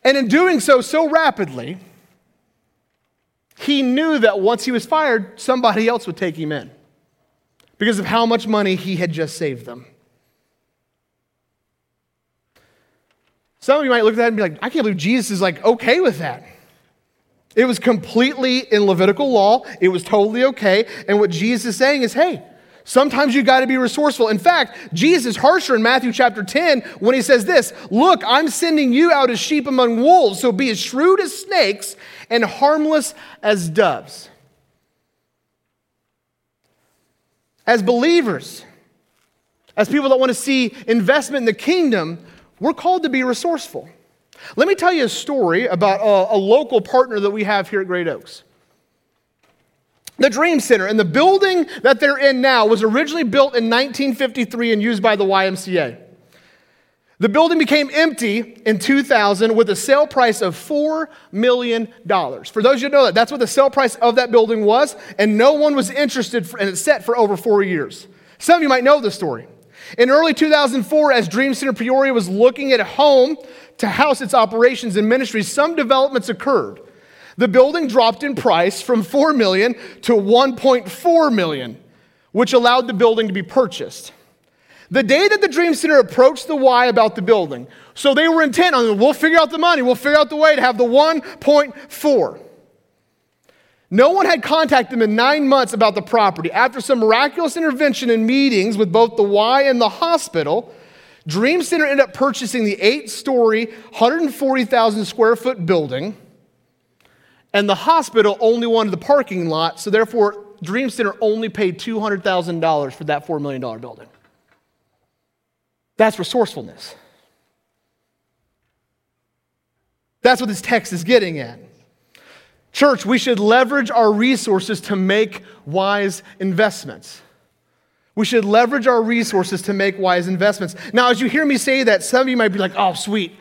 And 0.04 0.18
in 0.18 0.28
doing 0.28 0.60
so 0.60 0.82
so 0.82 1.10
rapidly, 1.10 1.78
he 3.62 3.84
knew 3.84 4.20
that 4.20 4.40
once 4.40 4.66
he 4.66 4.72
was 4.72 4.86
fired, 4.86 5.40
somebody 5.40 5.88
else 5.88 6.08
would 6.08 6.18
take 6.18 6.36
him 6.36 6.52
in 6.52 6.72
because 7.78 8.00
of 8.00 8.06
how 8.06 8.26
much 8.26 8.48
money 8.48 8.76
he 8.76 8.96
had 8.96 9.12
just 9.12 9.38
saved 9.38 9.66
them. 9.66 9.86
Some 13.60 13.80
of 13.80 13.86
you 13.86 13.92
might 13.92 14.04
look 14.04 14.14
at 14.14 14.18
that 14.18 14.28
and 14.30 14.36
be 14.36 14.42
like, 14.42 14.58
I 14.62 14.70
can't 14.70 14.84
believe 14.84 14.98
Jesus 14.98 15.30
is 15.30 15.42
like 15.42 15.64
okay 15.64 16.00
with 16.00 16.18
that. 16.18 16.44
It 17.56 17.66
was 17.66 17.80
completely 17.80 18.60
in 18.60 18.86
Levitical 18.86 19.32
law. 19.32 19.64
It 19.80 19.90
was 19.90 20.04
totally 20.04 20.44
okay. 20.46 20.86
And 21.08 21.20
what 21.20 21.30
Jesus 21.30 21.66
is 21.66 21.76
saying 21.76 22.02
is, 22.02 22.14
hey, 22.14 22.42
sometimes 22.86 23.36
you 23.36 23.44
got 23.44 23.60
to 23.60 23.68
be 23.68 23.78
resourceful. 23.78 24.30
In 24.30 24.40
fact, 24.40 24.94
Jesus 24.94 25.36
is 25.36 25.38
harsher 25.38 25.76
in 25.76 25.84
Matthew 25.84 26.14
chapter 26.14 26.44
10 26.44 26.82
when 27.00 27.14
he 27.14 27.22
says 27.22 27.46
this 27.46 27.74
Look, 27.92 28.24
I'm 28.26 28.48
sending 28.48 28.94
you 28.94 29.12
out 29.12 29.30
as 29.30 29.40
sheep 29.40 29.68
among 29.68 30.02
wolves, 30.02 30.40
so 30.40 30.52
be 30.52 30.70
as 30.72 30.80
shrewd 30.80 31.20
as 31.20 31.38
snakes 31.38 31.96
and 32.32 32.44
harmless 32.44 33.14
as 33.44 33.70
doves. 33.70 34.30
As 37.68 37.84
believers, 37.84 38.66
as 39.78 39.88
people 39.88 40.10
that 40.10 40.18
want 40.18 40.32
to 40.32 40.34
see 40.34 40.74
investment 40.88 41.42
in 41.42 41.46
the 41.46 41.54
kingdom, 41.54 42.18
we're 42.60 42.74
called 42.74 43.04
to 43.04 43.10
be 43.10 43.24
resourceful. 43.24 43.88
Let 44.56 44.68
me 44.68 44.74
tell 44.74 44.92
you 44.92 45.06
a 45.06 45.10
story 45.10 45.68
about 45.68 46.00
a, 46.00 46.36
a 46.36 46.38
local 46.38 46.82
partner 46.82 47.20
that 47.20 47.30
we 47.30 47.44
have 47.44 47.70
here 47.70 47.82
at 47.82 47.88
Great 47.88 48.08
Oaks. 48.08 48.44
The 50.18 50.30
Dream 50.30 50.60
Center 50.60 50.88
and 50.88 51.00
the 51.00 51.06
building 51.06 51.68
that 51.84 52.00
they're 52.00 52.18
in 52.18 52.42
now 52.42 52.66
was 52.66 52.82
originally 52.82 53.24
built 53.24 53.56
in 53.56 53.66
1953 53.66 54.74
and 54.74 54.82
used 54.82 55.04
by 55.04 55.16
the 55.16 55.24
YMCA. 55.24 56.00
The 57.22 57.30
building 57.30 57.60
became 57.60 57.92
empty 57.94 58.40
in 58.66 58.80
2000 58.80 59.56
with 59.56 59.70
a 59.70 59.76
sale 59.76 60.08
price 60.08 60.42
of 60.42 60.56
$4 60.56 61.06
million. 61.32 61.86
For 62.08 62.64
those 62.64 62.78
of 62.78 62.82
you 62.82 62.88
who 62.88 62.90
know 62.90 63.06
that, 63.06 63.14
that's 63.14 63.32
what 63.32 63.40
the 63.40 63.46
sale 63.46 63.70
price 63.70 63.94
of 63.98 64.16
that 64.16 64.32
building 64.32 64.66
was, 64.66 64.96
and 65.20 65.38
no 65.38 65.54
one 65.54 65.76
was 65.76 65.92
interested, 65.92 66.50
for, 66.50 66.60
and 66.60 66.68
it's 66.68 66.82
set 66.82 67.06
for 67.06 67.16
over 67.16 67.38
four 67.38 67.62
years. 67.62 68.08
Some 68.40 68.56
of 68.56 68.64
you 68.64 68.70
might 68.70 68.84
know 68.84 69.00
the 69.00 69.12
story. 69.12 69.46
In 70.00 70.10
early 70.10 70.34
2004, 70.34 71.12
as 71.12 71.28
Dream 71.28 71.54
Center 71.54 71.74
Peoria 71.74 72.12
was 72.12 72.28
looking 72.28 72.72
at 72.72 72.80
a 72.80 72.84
home 72.84 73.38
to 73.78 73.88
house 73.88 74.22
its 74.22 74.34
operations 74.34 74.98
and 74.98 75.08
ministries, 75.08 75.52
some 75.52 75.76
developments 75.76 76.28
occurred. 76.28 76.82
The 77.38 77.48
building 77.48 77.88
dropped 77.88 78.24
in 78.24 78.34
price 78.34 78.82
from 78.82 79.04
4 79.04 79.34
million 79.34 79.76
to 80.02 80.14
1.4 80.14 81.36
million, 81.36 81.78
which 82.32 82.54
allowed 82.54 82.88
the 82.88 82.94
building 82.94 83.28
to 83.28 83.34
be 83.34 83.44
purchased. 83.44 84.12
The 84.92 85.04
day 85.04 85.30
that 85.30 85.40
the 85.40 85.48
Dream 85.48 85.74
Center 85.74 86.00
approached 86.00 86.48
the 86.48 86.56
Y 86.56 86.88
about 86.88 87.16
the 87.16 87.22
building, 87.22 87.66
so 87.94 88.14
they 88.14 88.28
were 88.28 88.44
intent 88.44 88.76
on, 88.76 88.98
we'll 89.00 89.14
figure 89.14 89.40
out 89.40 89.50
the 89.50 89.58
money, 89.58 89.82
we'll 89.82 89.96
figure 89.96 90.20
out 90.20 90.30
the 90.30 90.36
way 90.36 90.54
to 90.54 90.62
have 90.62 90.78
the 90.78 90.84
1.4. 90.84 92.40
No 93.90 94.10
one 94.10 94.26
had 94.26 94.44
contacted 94.44 94.92
them 94.92 95.02
in 95.02 95.16
nine 95.16 95.48
months 95.48 95.72
about 95.72 95.96
the 95.96 96.02
property. 96.02 96.52
After 96.52 96.82
some 96.82 97.00
miraculous 97.00 97.56
intervention 97.56 98.10
and 98.10 98.28
meetings 98.28 98.78
with 98.78 98.92
both 98.92 99.16
the 99.16 99.24
Y 99.24 99.64
and 99.64 99.80
the 99.80 99.90
hospital, 99.90 100.74
Dream 101.26 101.64
Center 101.64 101.86
ended 101.86 102.06
up 102.06 102.14
purchasing 102.14 102.66
the 102.66 102.80
eight 102.82 103.10
story, 103.10 103.66
140,000 103.66 105.06
square 105.06 105.38
foot 105.38 105.66
building, 105.66 106.18
and 107.54 107.70
the 107.70 107.76
hospital 107.76 108.38
only 108.42 108.68
wanted 108.68 108.92
the 108.92 108.98
parking 108.98 109.48
lot, 109.48 109.80
so 109.80 109.90
therefore, 109.90 110.46
Dream 110.62 110.90
Center 110.90 111.16
only 111.22 111.48
paid 111.48 111.80
$200,000 111.80 112.94
for 112.94 113.04
that 113.06 113.26
$4 113.26 113.42
million 113.42 113.62
building. 113.80 114.08
That's 116.02 116.18
resourcefulness. 116.18 116.96
That's 120.24 120.42
what 120.42 120.48
this 120.48 120.60
text 120.60 120.94
is 120.94 121.04
getting 121.04 121.38
at. 121.38 121.60
Church, 122.72 123.06
we 123.06 123.20
should 123.20 123.40
leverage 123.40 123.92
our 123.92 124.12
resources 124.12 124.82
to 124.82 124.96
make 124.96 125.44
wise 125.68 126.24
investments. 126.40 127.22
We 128.16 128.26
should 128.26 128.46
leverage 128.46 128.88
our 128.88 129.04
resources 129.04 129.62
to 129.62 129.74
make 129.74 130.00
wise 130.00 130.28
investments. 130.28 130.74
Now, 130.92 131.12
as 131.12 131.22
you 131.22 131.30
hear 131.30 131.46
me 131.46 131.58
say 131.58 131.84
that, 131.84 132.02
some 132.02 132.24
of 132.24 132.30
you 132.30 132.36
might 132.36 132.48
be 132.48 132.58
like, 132.58 132.74
oh, 132.76 132.96
sweet. 132.96 133.36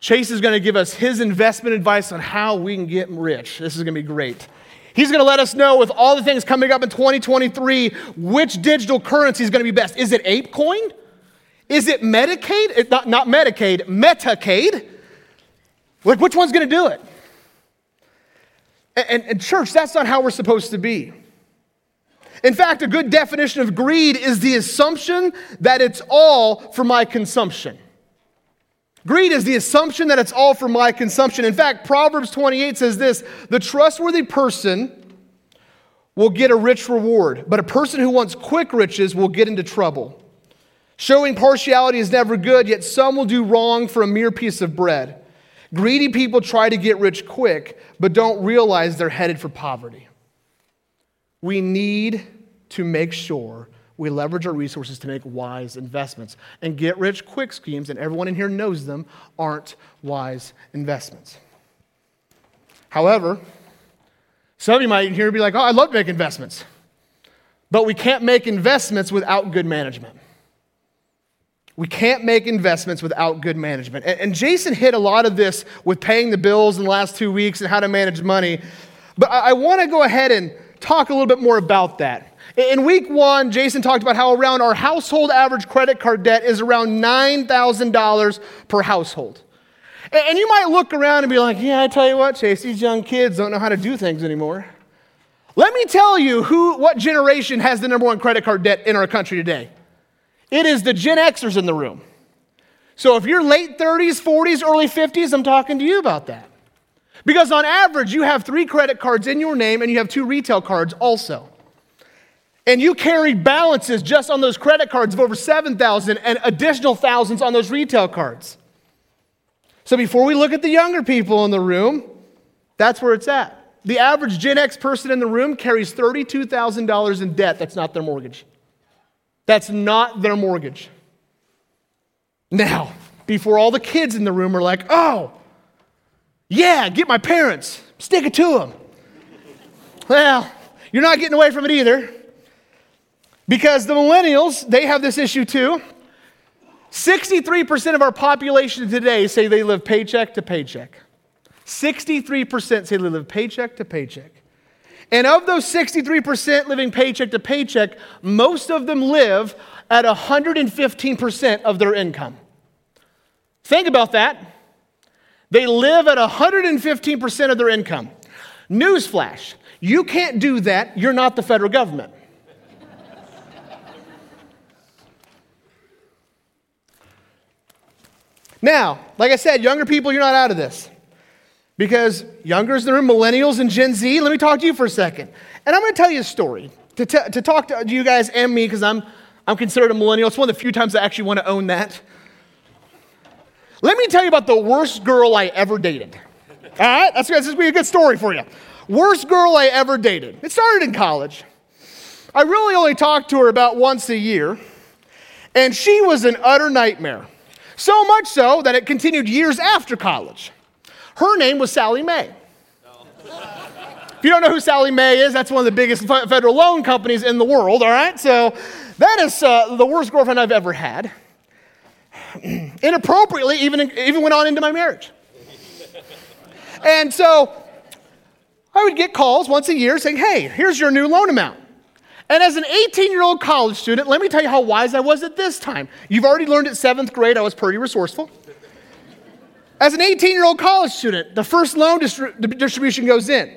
Chase 0.00 0.30
is 0.30 0.40
going 0.40 0.54
to 0.54 0.60
give 0.60 0.74
us 0.74 0.94
his 0.94 1.20
investment 1.20 1.76
advice 1.76 2.12
on 2.12 2.20
how 2.20 2.56
we 2.56 2.76
can 2.76 2.86
get 2.86 3.10
rich. 3.10 3.58
This 3.58 3.76
is 3.76 3.82
going 3.82 3.94
to 3.94 4.00
be 4.00 4.06
great. 4.08 4.48
He's 4.94 5.10
going 5.10 5.20
to 5.20 5.28
let 5.28 5.38
us 5.38 5.54
know 5.54 5.76
with 5.76 5.90
all 5.90 6.16
the 6.16 6.24
things 6.24 6.44
coming 6.44 6.72
up 6.72 6.82
in 6.82 6.88
2023 6.88 7.90
which 8.16 8.62
digital 8.62 8.98
currency 8.98 9.44
is 9.44 9.50
going 9.50 9.60
to 9.60 9.70
be 9.70 9.70
best. 9.70 9.98
Is 9.98 10.12
it 10.12 10.24
ApeCoin? 10.24 10.92
Is 11.68 11.88
it 11.88 12.02
Medicaid? 12.02 12.90
Not, 12.90 13.08
not 13.08 13.26
Medicaid, 13.26 13.82
Metacade? 13.86 14.86
Like, 16.04 16.20
which 16.20 16.34
one's 16.34 16.52
going 16.52 16.68
to 16.68 16.74
do 16.74 16.86
it? 16.86 17.00
And, 18.96 19.06
and, 19.10 19.24
and, 19.24 19.40
church, 19.40 19.72
that's 19.72 19.94
not 19.94 20.06
how 20.06 20.22
we're 20.22 20.30
supposed 20.30 20.70
to 20.70 20.78
be. 20.78 21.12
In 22.42 22.54
fact, 22.54 22.82
a 22.82 22.86
good 22.86 23.10
definition 23.10 23.62
of 23.62 23.74
greed 23.74 24.16
is 24.16 24.40
the 24.40 24.56
assumption 24.56 25.32
that 25.60 25.80
it's 25.80 26.00
all 26.08 26.72
for 26.72 26.84
my 26.84 27.04
consumption. 27.04 27.78
Greed 29.06 29.32
is 29.32 29.44
the 29.44 29.56
assumption 29.56 30.08
that 30.08 30.18
it's 30.18 30.32
all 30.32 30.54
for 30.54 30.68
my 30.68 30.92
consumption. 30.92 31.44
In 31.44 31.54
fact, 31.54 31.86
Proverbs 31.86 32.30
28 32.30 32.76
says 32.76 32.98
this 32.98 33.24
the 33.48 33.58
trustworthy 33.58 34.22
person 34.22 34.94
will 36.14 36.30
get 36.30 36.50
a 36.50 36.56
rich 36.56 36.88
reward, 36.88 37.44
but 37.46 37.60
a 37.60 37.62
person 37.62 38.00
who 38.00 38.10
wants 38.10 38.34
quick 38.34 38.72
riches 38.72 39.14
will 39.14 39.28
get 39.28 39.48
into 39.48 39.62
trouble. 39.62 40.22
Showing 41.00 41.36
partiality 41.36 42.00
is 42.00 42.10
never 42.10 42.36
good, 42.36 42.68
yet 42.68 42.82
some 42.82 43.14
will 43.14 43.24
do 43.24 43.44
wrong 43.44 43.86
for 43.86 44.02
a 44.02 44.06
mere 44.06 44.32
piece 44.32 44.60
of 44.60 44.74
bread. 44.74 45.24
Greedy 45.72 46.08
people 46.08 46.40
try 46.40 46.68
to 46.68 46.76
get 46.76 46.98
rich 46.98 47.24
quick, 47.24 47.80
but 48.00 48.12
don't 48.12 48.44
realize 48.44 48.96
they're 48.96 49.08
headed 49.08 49.40
for 49.40 49.48
poverty. 49.48 50.08
We 51.40 51.60
need 51.60 52.26
to 52.70 52.84
make 52.84 53.12
sure 53.12 53.68
we 53.96 54.10
leverage 54.10 54.44
our 54.44 54.52
resources 54.52 54.98
to 55.00 55.06
make 55.06 55.22
wise 55.24 55.76
investments. 55.76 56.36
And 56.62 56.76
get 56.76 56.98
rich 56.98 57.24
quick 57.24 57.52
schemes, 57.52 57.90
and 57.90 57.98
everyone 57.98 58.26
in 58.26 58.34
here 58.34 58.48
knows 58.48 58.84
them, 58.84 59.06
aren't 59.38 59.76
wise 60.02 60.52
investments. 60.74 61.38
However, 62.88 63.38
some 64.56 64.74
of 64.74 64.82
you 64.82 64.88
might 64.88 65.12
hear 65.12 65.30
be 65.30 65.38
like, 65.38 65.54
oh, 65.54 65.60
I 65.60 65.70
love 65.70 65.90
to 65.90 65.94
make 65.94 66.08
investments. 66.08 66.64
But 67.70 67.86
we 67.86 67.94
can't 67.94 68.24
make 68.24 68.48
investments 68.48 69.12
without 69.12 69.52
good 69.52 69.66
management. 69.66 70.18
We 71.78 71.86
can't 71.86 72.24
make 72.24 72.48
investments 72.48 73.04
without 73.04 73.40
good 73.40 73.56
management. 73.56 74.04
And, 74.04 74.34
Jason 74.34 74.74
hit 74.74 74.94
a 74.94 74.98
lot 74.98 75.26
of 75.26 75.36
this 75.36 75.64
with 75.84 76.00
paying 76.00 76.30
the 76.30 76.36
bills 76.36 76.76
in 76.76 76.82
the 76.82 76.90
last 76.90 77.14
two 77.14 77.30
weeks 77.30 77.60
and 77.60 77.70
how 77.70 77.78
to 77.78 77.86
manage 77.86 78.20
money. 78.20 78.60
But 79.16 79.30
I, 79.30 79.50
I 79.50 79.52
want 79.52 79.80
to 79.82 79.86
go 79.86 80.02
ahead 80.02 80.32
and 80.32 80.52
talk 80.80 81.10
a 81.10 81.12
little 81.12 81.28
bit 81.28 81.38
more 81.38 81.56
about 81.56 81.98
that. 81.98 82.36
In 82.56 82.84
week 82.84 83.08
one, 83.08 83.52
Jason 83.52 83.80
talked 83.80 84.02
about 84.02 84.16
how 84.16 84.34
around 84.34 84.60
our 84.60 84.74
household 84.74 85.30
average 85.30 85.68
credit 85.68 86.00
card 86.00 86.24
debt 86.24 86.42
is 86.42 86.60
around 86.60 87.00
$9,000 87.00 88.40
per 88.66 88.82
household. 88.82 89.42
And 90.10 90.36
you 90.36 90.48
might 90.48 90.66
look 90.70 90.92
around 90.92 91.22
and 91.22 91.30
be 91.30 91.38
like, 91.38 91.58
yeah, 91.60 91.82
I 91.82 91.86
tell 91.86 92.08
you 92.08 92.16
what, 92.16 92.34
Chase, 92.34 92.60
these 92.60 92.82
young 92.82 93.04
kids 93.04 93.36
don't 93.36 93.52
know 93.52 93.60
how 93.60 93.68
to 93.68 93.76
do 93.76 93.96
things 93.96 94.24
anymore. 94.24 94.66
Let 95.54 95.72
me 95.74 95.84
tell 95.84 96.18
you 96.18 96.42
who, 96.42 96.76
what 96.76 96.98
generation 96.98 97.60
has 97.60 97.80
the 97.80 97.86
number 97.86 98.04
one 98.04 98.18
credit 98.18 98.42
card 98.42 98.64
debt 98.64 98.84
in 98.84 98.96
our 98.96 99.06
country 99.06 99.36
today. 99.36 99.70
It 100.50 100.66
is 100.66 100.82
the 100.82 100.94
Gen 100.94 101.18
Xers 101.18 101.56
in 101.56 101.66
the 101.66 101.74
room. 101.74 102.00
So 102.96 103.16
if 103.16 103.26
you're 103.26 103.42
late 103.42 103.78
30s, 103.78 104.20
40s, 104.20 104.62
early 104.62 104.88
50s, 104.88 105.32
I'm 105.32 105.42
talking 105.42 105.78
to 105.78 105.84
you 105.84 105.98
about 105.98 106.26
that. 106.26 106.48
Because 107.24 107.52
on 107.52 107.64
average, 107.64 108.12
you 108.12 108.22
have 108.22 108.44
three 108.44 108.64
credit 108.64 108.98
cards 108.98 109.26
in 109.26 109.40
your 109.40 109.54
name 109.54 109.82
and 109.82 109.90
you 109.90 109.98
have 109.98 110.08
two 110.08 110.24
retail 110.24 110.60
cards 110.60 110.94
also. 110.94 111.48
And 112.66 112.82
you 112.82 112.94
carry 112.94 113.34
balances 113.34 114.02
just 114.02 114.30
on 114.30 114.40
those 114.40 114.56
credit 114.56 114.90
cards 114.90 115.14
of 115.14 115.20
over 115.20 115.34
7,000 115.34 116.18
and 116.18 116.38
additional 116.44 116.94
thousands 116.94 117.40
on 117.40 117.52
those 117.52 117.70
retail 117.70 118.08
cards. 118.08 118.58
So 119.84 119.96
before 119.96 120.24
we 120.24 120.34
look 120.34 120.52
at 120.52 120.62
the 120.62 120.68
younger 120.68 121.02
people 121.02 121.44
in 121.44 121.50
the 121.50 121.60
room, 121.60 122.02
that's 122.76 123.00
where 123.00 123.14
it's 123.14 123.28
at. 123.28 123.54
The 123.84 123.98
average 123.98 124.38
Gen 124.38 124.58
X 124.58 124.76
person 124.76 125.10
in 125.10 125.18
the 125.18 125.26
room 125.26 125.56
carries 125.56 125.94
$32,000 125.94 127.22
in 127.22 127.32
debt 127.34 127.58
that's 127.58 127.76
not 127.76 127.94
their 127.94 128.02
mortgage. 128.02 128.44
That's 129.48 129.70
not 129.70 130.20
their 130.20 130.36
mortgage. 130.36 130.90
Now, 132.50 132.92
before 133.26 133.58
all 133.58 133.70
the 133.70 133.80
kids 133.80 134.14
in 134.14 134.24
the 134.24 134.32
room 134.32 134.54
are 134.54 134.60
like, 134.60 134.84
oh, 134.90 135.32
yeah, 136.50 136.90
get 136.90 137.08
my 137.08 137.16
parents, 137.16 137.82
stick 137.98 138.24
it 138.24 138.34
to 138.34 138.58
them. 138.58 138.74
well, 140.06 140.52
you're 140.92 141.02
not 141.02 141.18
getting 141.18 141.32
away 141.32 141.50
from 141.50 141.64
it 141.64 141.70
either. 141.70 142.12
Because 143.48 143.86
the 143.86 143.94
millennials, 143.94 144.68
they 144.68 144.84
have 144.84 145.00
this 145.00 145.16
issue 145.16 145.46
too. 145.46 145.80
63% 146.90 147.94
of 147.94 148.02
our 148.02 148.12
population 148.12 148.86
today 148.90 149.26
say 149.28 149.48
they 149.48 149.62
live 149.62 149.82
paycheck 149.82 150.34
to 150.34 150.42
paycheck. 150.42 150.94
63% 151.64 152.86
say 152.86 152.96
they 152.98 152.98
live 152.98 153.26
paycheck 153.26 153.76
to 153.76 153.86
paycheck. 153.86 154.37
And 155.10 155.26
of 155.26 155.46
those 155.46 155.64
63% 155.64 156.66
living 156.66 156.90
paycheck 156.90 157.30
to 157.30 157.38
paycheck, 157.38 157.98
most 158.22 158.70
of 158.70 158.86
them 158.86 159.02
live 159.02 159.54
at 159.90 160.04
115% 160.04 161.62
of 161.62 161.78
their 161.78 161.94
income. 161.94 162.36
Think 163.64 163.88
about 163.88 164.12
that. 164.12 164.54
They 165.50 165.66
live 165.66 166.08
at 166.08 166.18
115% 166.18 167.50
of 167.50 167.58
their 167.58 167.70
income. 167.70 168.10
Newsflash 168.70 169.54
you 169.80 170.04
can't 170.04 170.38
do 170.38 170.60
that, 170.60 170.98
you're 170.98 171.12
not 171.12 171.36
the 171.36 171.42
federal 171.42 171.70
government. 171.70 172.12
now, 178.60 178.98
like 179.18 179.30
I 179.30 179.36
said, 179.36 179.62
younger 179.62 179.86
people, 179.86 180.10
you're 180.10 180.20
not 180.20 180.34
out 180.34 180.50
of 180.50 180.56
this. 180.56 180.90
Because 181.78 182.24
youngers, 182.44 182.84
there 182.84 182.96
are 182.96 183.02
millennials 183.02 183.60
and 183.60 183.70
Gen 183.70 183.94
Z. 183.94 184.20
Let 184.20 184.30
me 184.30 184.36
talk 184.36 184.60
to 184.60 184.66
you 184.66 184.74
for 184.74 184.84
a 184.84 184.90
second. 184.90 185.30
And 185.64 185.74
I'm 185.74 185.80
going 185.80 185.94
to 185.94 185.96
tell 185.96 186.10
you 186.10 186.20
a 186.20 186.24
story 186.24 186.70
to, 186.96 187.06
t- 187.06 187.30
to 187.32 187.40
talk 187.40 187.68
to 187.68 187.84
you 187.86 188.04
guys 188.04 188.28
and 188.28 188.52
me 188.52 188.66
because 188.66 188.82
I'm, 188.82 189.02
I'm 189.46 189.56
considered 189.56 189.92
a 189.92 189.94
millennial. 189.94 190.26
It's 190.26 190.36
one 190.36 190.50
of 190.50 190.54
the 190.54 190.60
few 190.60 190.72
times 190.72 190.96
I 190.96 191.04
actually 191.04 191.24
want 191.24 191.38
to 191.38 191.46
own 191.46 191.68
that. 191.68 192.00
Let 193.80 193.96
me 193.96 194.08
tell 194.08 194.22
you 194.22 194.28
about 194.28 194.48
the 194.48 194.58
worst 194.58 195.04
girl 195.04 195.36
I 195.36 195.46
ever 195.46 195.78
dated. 195.78 196.18
All 196.64 196.86
right? 196.86 197.14
That's, 197.14 197.28
that's 197.28 197.46
going 197.46 197.56
to 197.56 197.62
be 197.62 197.68
a 197.68 197.72
good 197.72 197.86
story 197.86 198.16
for 198.16 198.34
you. 198.34 198.42
Worst 198.88 199.28
girl 199.28 199.54
I 199.56 199.66
ever 199.66 199.96
dated. 199.96 200.38
It 200.42 200.50
started 200.50 200.82
in 200.82 200.92
college. 200.92 201.44
I 202.34 202.42
really 202.42 202.74
only 202.74 202.96
talked 202.96 203.30
to 203.30 203.38
her 203.38 203.48
about 203.48 203.76
once 203.76 204.10
a 204.10 204.16
year, 204.16 204.58
and 205.54 205.74
she 205.74 206.00
was 206.00 206.24
an 206.24 206.36
utter 206.42 206.70
nightmare. 206.70 207.26
So 207.76 208.04
much 208.04 208.26
so 208.26 208.62
that 208.62 208.74
it 208.74 208.84
continued 208.84 209.28
years 209.28 209.60
after 209.60 209.96
college. 209.96 210.50
Her 211.18 211.36
name 211.36 211.58
was 211.58 211.72
Sallie 211.72 212.04
Mae. 212.04 212.32
If 213.24 214.24
you 214.24 214.30
don't 214.30 214.40
know 214.40 214.50
who 214.50 214.60
Sallie 214.60 214.92
Mae 214.92 215.18
is, 215.18 215.32
that's 215.32 215.50
one 215.50 215.60
of 215.60 215.64
the 215.64 215.72
biggest 215.72 216.06
federal 216.06 216.54
loan 216.54 216.84
companies 216.84 217.24
in 217.24 217.38
the 217.38 217.44
world, 217.44 217.82
all 217.82 217.90
right? 217.90 218.18
So 218.18 218.56
that 218.98 219.18
is 219.20 219.42
uh, 219.42 219.74
the 219.74 219.86
worst 219.86 220.12
girlfriend 220.12 220.38
I've 220.38 220.52
ever 220.52 220.72
had. 220.72 221.10
Inappropriately, 222.42 223.56
even, 223.58 223.80
even 223.98 224.22
went 224.22 224.32
on 224.32 224.46
into 224.46 224.60
my 224.60 224.70
marriage. 224.70 225.10
And 226.84 227.12
so 227.12 227.52
I 228.72 228.84
would 228.84 228.96
get 228.96 229.12
calls 229.12 229.48
once 229.48 229.68
a 229.68 229.74
year 229.74 229.98
saying, 229.98 230.18
hey, 230.18 230.42
here's 230.48 230.78
your 230.78 230.92
new 230.92 231.08
loan 231.08 231.30
amount. 231.30 231.58
And 232.28 232.42
as 232.44 232.54
an 232.54 232.64
18 232.64 233.10
year 233.10 233.22
old 233.22 233.40
college 233.40 233.76
student, 233.76 234.06
let 234.06 234.20
me 234.20 234.28
tell 234.28 234.42
you 234.42 234.48
how 234.48 234.60
wise 234.60 234.94
I 234.94 235.00
was 235.00 235.24
at 235.24 235.36
this 235.36 235.58
time. 235.58 235.88
You've 236.08 236.24
already 236.24 236.46
learned 236.46 236.68
at 236.68 236.76
seventh 236.76 237.12
grade, 237.12 237.36
I 237.36 237.40
was 237.40 237.54
pretty 237.54 237.78
resourceful. 237.78 238.30
As 239.80 239.94
an 239.94 240.00
18 240.00 240.32
year 240.32 240.44
old 240.44 240.58
college 240.58 240.92
student, 240.92 241.34
the 241.34 241.44
first 241.44 241.76
loan 241.76 242.00
distri- 242.00 242.58
distribution 242.58 243.06
goes 243.06 243.28
in. 243.28 243.56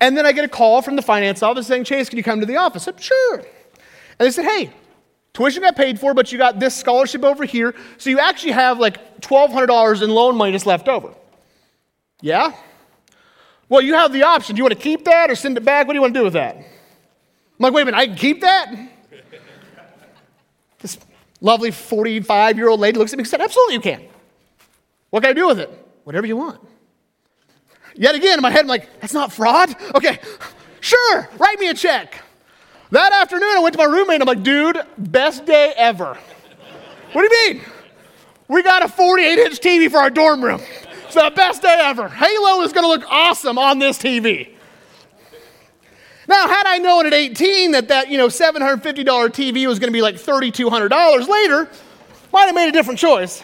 And 0.00 0.16
then 0.16 0.26
I 0.26 0.32
get 0.32 0.44
a 0.44 0.48
call 0.48 0.82
from 0.82 0.96
the 0.96 1.02
finance 1.02 1.42
office 1.42 1.66
saying, 1.66 1.84
Chase, 1.84 2.08
can 2.08 2.18
you 2.18 2.24
come 2.24 2.40
to 2.40 2.46
the 2.46 2.56
office? 2.56 2.82
I 2.84 2.92
said, 2.92 3.00
sure. 3.00 3.36
And 3.38 4.26
they 4.26 4.30
said, 4.30 4.44
hey, 4.44 4.70
tuition 5.32 5.62
got 5.62 5.76
paid 5.76 5.98
for, 5.98 6.14
but 6.14 6.30
you 6.30 6.38
got 6.38 6.60
this 6.60 6.74
scholarship 6.74 7.24
over 7.24 7.44
here. 7.44 7.74
So 7.98 8.10
you 8.10 8.18
actually 8.18 8.52
have 8.52 8.78
like 8.78 9.20
$1,200 9.20 10.02
in 10.02 10.10
loan 10.10 10.36
money 10.36 10.52
just 10.52 10.66
left 10.66 10.88
over. 10.88 11.12
Yeah? 12.20 12.54
Well, 13.68 13.82
you 13.82 13.94
have 13.94 14.12
the 14.12 14.22
option. 14.22 14.56
Do 14.56 14.60
you 14.60 14.64
want 14.64 14.74
to 14.74 14.80
keep 14.80 15.04
that 15.04 15.30
or 15.30 15.34
send 15.34 15.56
it 15.56 15.64
back? 15.64 15.86
What 15.86 15.92
do 15.92 15.96
you 15.96 16.00
want 16.00 16.14
to 16.14 16.20
do 16.20 16.24
with 16.24 16.32
that? 16.34 16.56
I'm 16.56 16.64
like, 17.58 17.72
wait 17.72 17.82
a 17.82 17.84
minute, 17.86 17.98
I 17.98 18.06
can 18.06 18.16
keep 18.16 18.40
that? 18.40 18.72
Lovely 21.40 21.70
45 21.70 22.56
year 22.56 22.68
old 22.68 22.80
lady 22.80 22.98
looks 22.98 23.12
at 23.12 23.16
me 23.16 23.22
and 23.22 23.28
said, 23.28 23.40
absolutely 23.40 23.74
you 23.74 23.80
can. 23.80 24.02
What 25.10 25.22
can 25.22 25.30
I 25.30 25.32
do 25.32 25.46
with 25.46 25.58
it? 25.58 25.70
Whatever 26.04 26.26
you 26.26 26.36
want. 26.36 26.60
Yet 27.94 28.14
again, 28.14 28.38
in 28.38 28.42
my 28.42 28.50
head, 28.50 28.60
I'm 28.60 28.66
like, 28.66 29.00
that's 29.00 29.12
not 29.12 29.32
fraud? 29.32 29.74
Okay, 29.94 30.18
sure, 30.80 31.28
write 31.38 31.58
me 31.58 31.68
a 31.68 31.74
check. 31.74 32.22
That 32.90 33.12
afternoon, 33.12 33.50
I 33.56 33.58
went 33.58 33.74
to 33.74 33.78
my 33.78 33.84
roommate 33.84 34.20
and 34.20 34.22
I'm 34.22 34.26
like, 34.26 34.42
dude, 34.42 34.80
best 34.96 35.44
day 35.44 35.74
ever. 35.76 36.16
What 37.12 37.28
do 37.28 37.36
you 37.36 37.54
mean? 37.54 37.64
We 38.48 38.62
got 38.62 38.82
a 38.82 38.88
48 38.88 39.38
inch 39.38 39.60
TV 39.60 39.90
for 39.90 39.98
our 39.98 40.10
dorm 40.10 40.42
room. 40.42 40.60
It's 41.04 41.14
the 41.14 41.32
best 41.34 41.62
day 41.62 41.76
ever. 41.80 42.08
Halo 42.08 42.62
is 42.62 42.72
going 42.72 42.84
to 42.84 42.88
look 42.88 43.04
awesome 43.10 43.58
on 43.58 43.78
this 43.78 43.98
TV. 43.98 44.54
Now, 46.28 46.46
had 46.46 46.66
I 46.66 46.76
known 46.76 47.06
at 47.06 47.14
18 47.14 47.72
that 47.72 47.88
that, 47.88 48.10
you 48.10 48.18
know, 48.18 48.28
$750 48.28 48.82
TV 48.82 49.66
was 49.66 49.78
going 49.78 49.88
to 49.88 49.96
be 49.96 50.02
like 50.02 50.16
$3,200 50.16 51.26
later, 51.26 51.68
might 52.32 52.44
have 52.44 52.54
made 52.54 52.68
a 52.68 52.72
different 52.72 53.00
choice. 53.00 53.42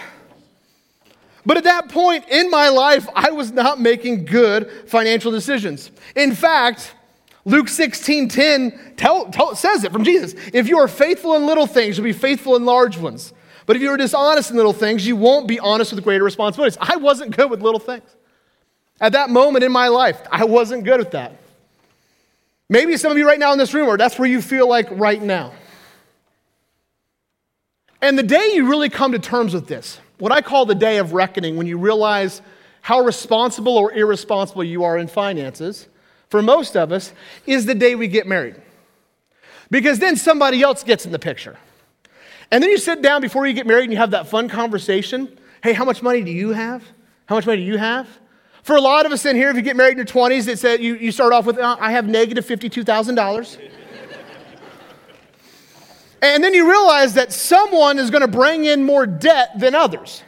But 1.46 1.56
at 1.56 1.64
that 1.64 1.88
point 1.88 2.26
in 2.28 2.50
my 2.50 2.68
life, 2.68 3.08
I 3.14 3.30
was 3.30 3.52
not 3.52 3.80
making 3.80 4.26
good 4.26 4.70
financial 4.86 5.32
decisions. 5.32 5.90
In 6.14 6.34
fact, 6.34 6.94
Luke 7.46 7.68
16 7.68 8.28
10 8.28 8.94
tell, 8.96 9.30
tell, 9.30 9.56
says 9.56 9.84
it 9.84 9.92
from 9.92 10.04
Jesus. 10.04 10.34
If 10.52 10.68
you 10.68 10.78
are 10.78 10.88
faithful 10.88 11.34
in 11.36 11.46
little 11.46 11.66
things, 11.66 11.96
you'll 11.96 12.04
be 12.04 12.12
faithful 12.12 12.54
in 12.54 12.66
large 12.66 12.98
ones. 12.98 13.32
But 13.64 13.76
if 13.76 13.82
you 13.82 13.90
are 13.90 13.96
dishonest 13.96 14.50
in 14.50 14.56
little 14.56 14.74
things, 14.74 15.06
you 15.06 15.16
won't 15.16 15.48
be 15.48 15.58
honest 15.58 15.92
with 15.92 16.04
greater 16.04 16.24
responsibilities. 16.24 16.76
I 16.78 16.96
wasn't 16.96 17.34
good 17.34 17.50
with 17.50 17.62
little 17.62 17.80
things. 17.80 18.04
At 19.00 19.12
that 19.12 19.30
moment 19.30 19.64
in 19.64 19.72
my 19.72 19.88
life, 19.88 20.20
I 20.30 20.44
wasn't 20.44 20.84
good 20.84 21.00
at 21.00 21.12
that. 21.12 21.38
Maybe 22.68 22.97
some 22.97 23.12
of 23.12 23.18
you 23.18 23.26
right 23.26 23.38
now 23.38 23.52
in 23.52 23.59
this 23.59 23.75
room, 23.75 23.88
or 23.88 23.97
that's 23.97 24.18
where 24.18 24.28
you 24.28 24.40
feel 24.40 24.68
like 24.68 24.88
right 24.90 25.23
now. 25.23 25.52
And 28.00 28.18
the 28.18 28.23
day 28.23 28.52
you 28.54 28.68
really 28.68 28.88
come 28.88 29.12
to 29.12 29.18
terms 29.18 29.54
with 29.54 29.66
this, 29.66 30.00
what 30.18 30.33
I 30.33 30.40
call 30.40 30.66
the 30.66 30.75
day 30.75 30.99
of 30.99 31.12
reckoning, 31.12 31.56
when 31.56 31.66
you 31.66 31.78
realize 31.78 32.42
how 32.80 33.00
responsible 33.00 33.76
or 33.76 33.92
irresponsible 33.92 34.64
you 34.64 34.85
are 34.85 34.99
in 34.99 35.09
finances, 35.09 35.88
for 36.28 36.42
most 36.42 36.76
of 36.76 36.92
us, 36.92 37.12
is 37.47 37.66
the 37.66 37.75
day 37.75 37.94
we 37.94 38.09
get 38.09 38.26
married. 38.26 38.56
Because 39.71 39.99
then 39.99 40.16
somebody 40.16 40.62
else 40.62 40.83
gets 40.83 41.06
in 41.06 41.12
the 41.12 41.18
picture. 41.18 41.56
And 42.50 42.62
then 42.62 42.71
you 42.71 42.78
sit 42.78 43.02
down 43.02 43.21
before 43.23 43.47
you 43.47 43.54
get 43.54 43.66
married 43.66 43.85
and 43.85 43.92
you 43.92 43.99
have 43.99 44.11
that 44.11 44.28
fun 44.28 44.49
conversation. 44.49 45.38
Hey, 45.62 45.73
how 45.73 45.85
much 45.85 46.02
money 46.02 46.23
do 46.23 46.30
you 46.30 46.50
have? 46.50 46.85
How 47.26 47.37
much 47.37 47.47
money 47.47 47.62
do 47.62 47.66
you 47.66 47.78
have? 47.78 48.06
For 48.64 48.76
a 48.76 48.80
lot 48.80 49.04
of 49.04 49.12
us 49.12 49.26
in 49.26 49.37
here, 49.37 49.50
if 49.50 49.56
you 49.56 49.62
get 49.62 49.76
married 49.76 49.92
in 49.92 49.99
your 49.99 50.06
20s, 50.06 50.49
it 50.49 50.59
said 50.59 50.83
you, 50.83 50.94
you 50.94 51.12
start 51.12 51.35
off 51.35 51.44
with, 51.44 51.59
uh, 51.59 51.76
I 51.78 51.92
have 51.92 52.09
negative 52.09 52.47
$52,000. 52.47 53.59
And 56.23 56.42
then 56.42 56.54
you 56.54 56.66
realize 56.66 57.12
that 57.12 57.30
someone 57.30 57.99
is 57.99 58.09
going 58.09 58.23
to 58.23 58.28
bring 58.28 58.64
in 58.64 58.83
more 58.83 59.06
debt 59.06 59.50
than 59.59 59.75
others. 59.75 60.23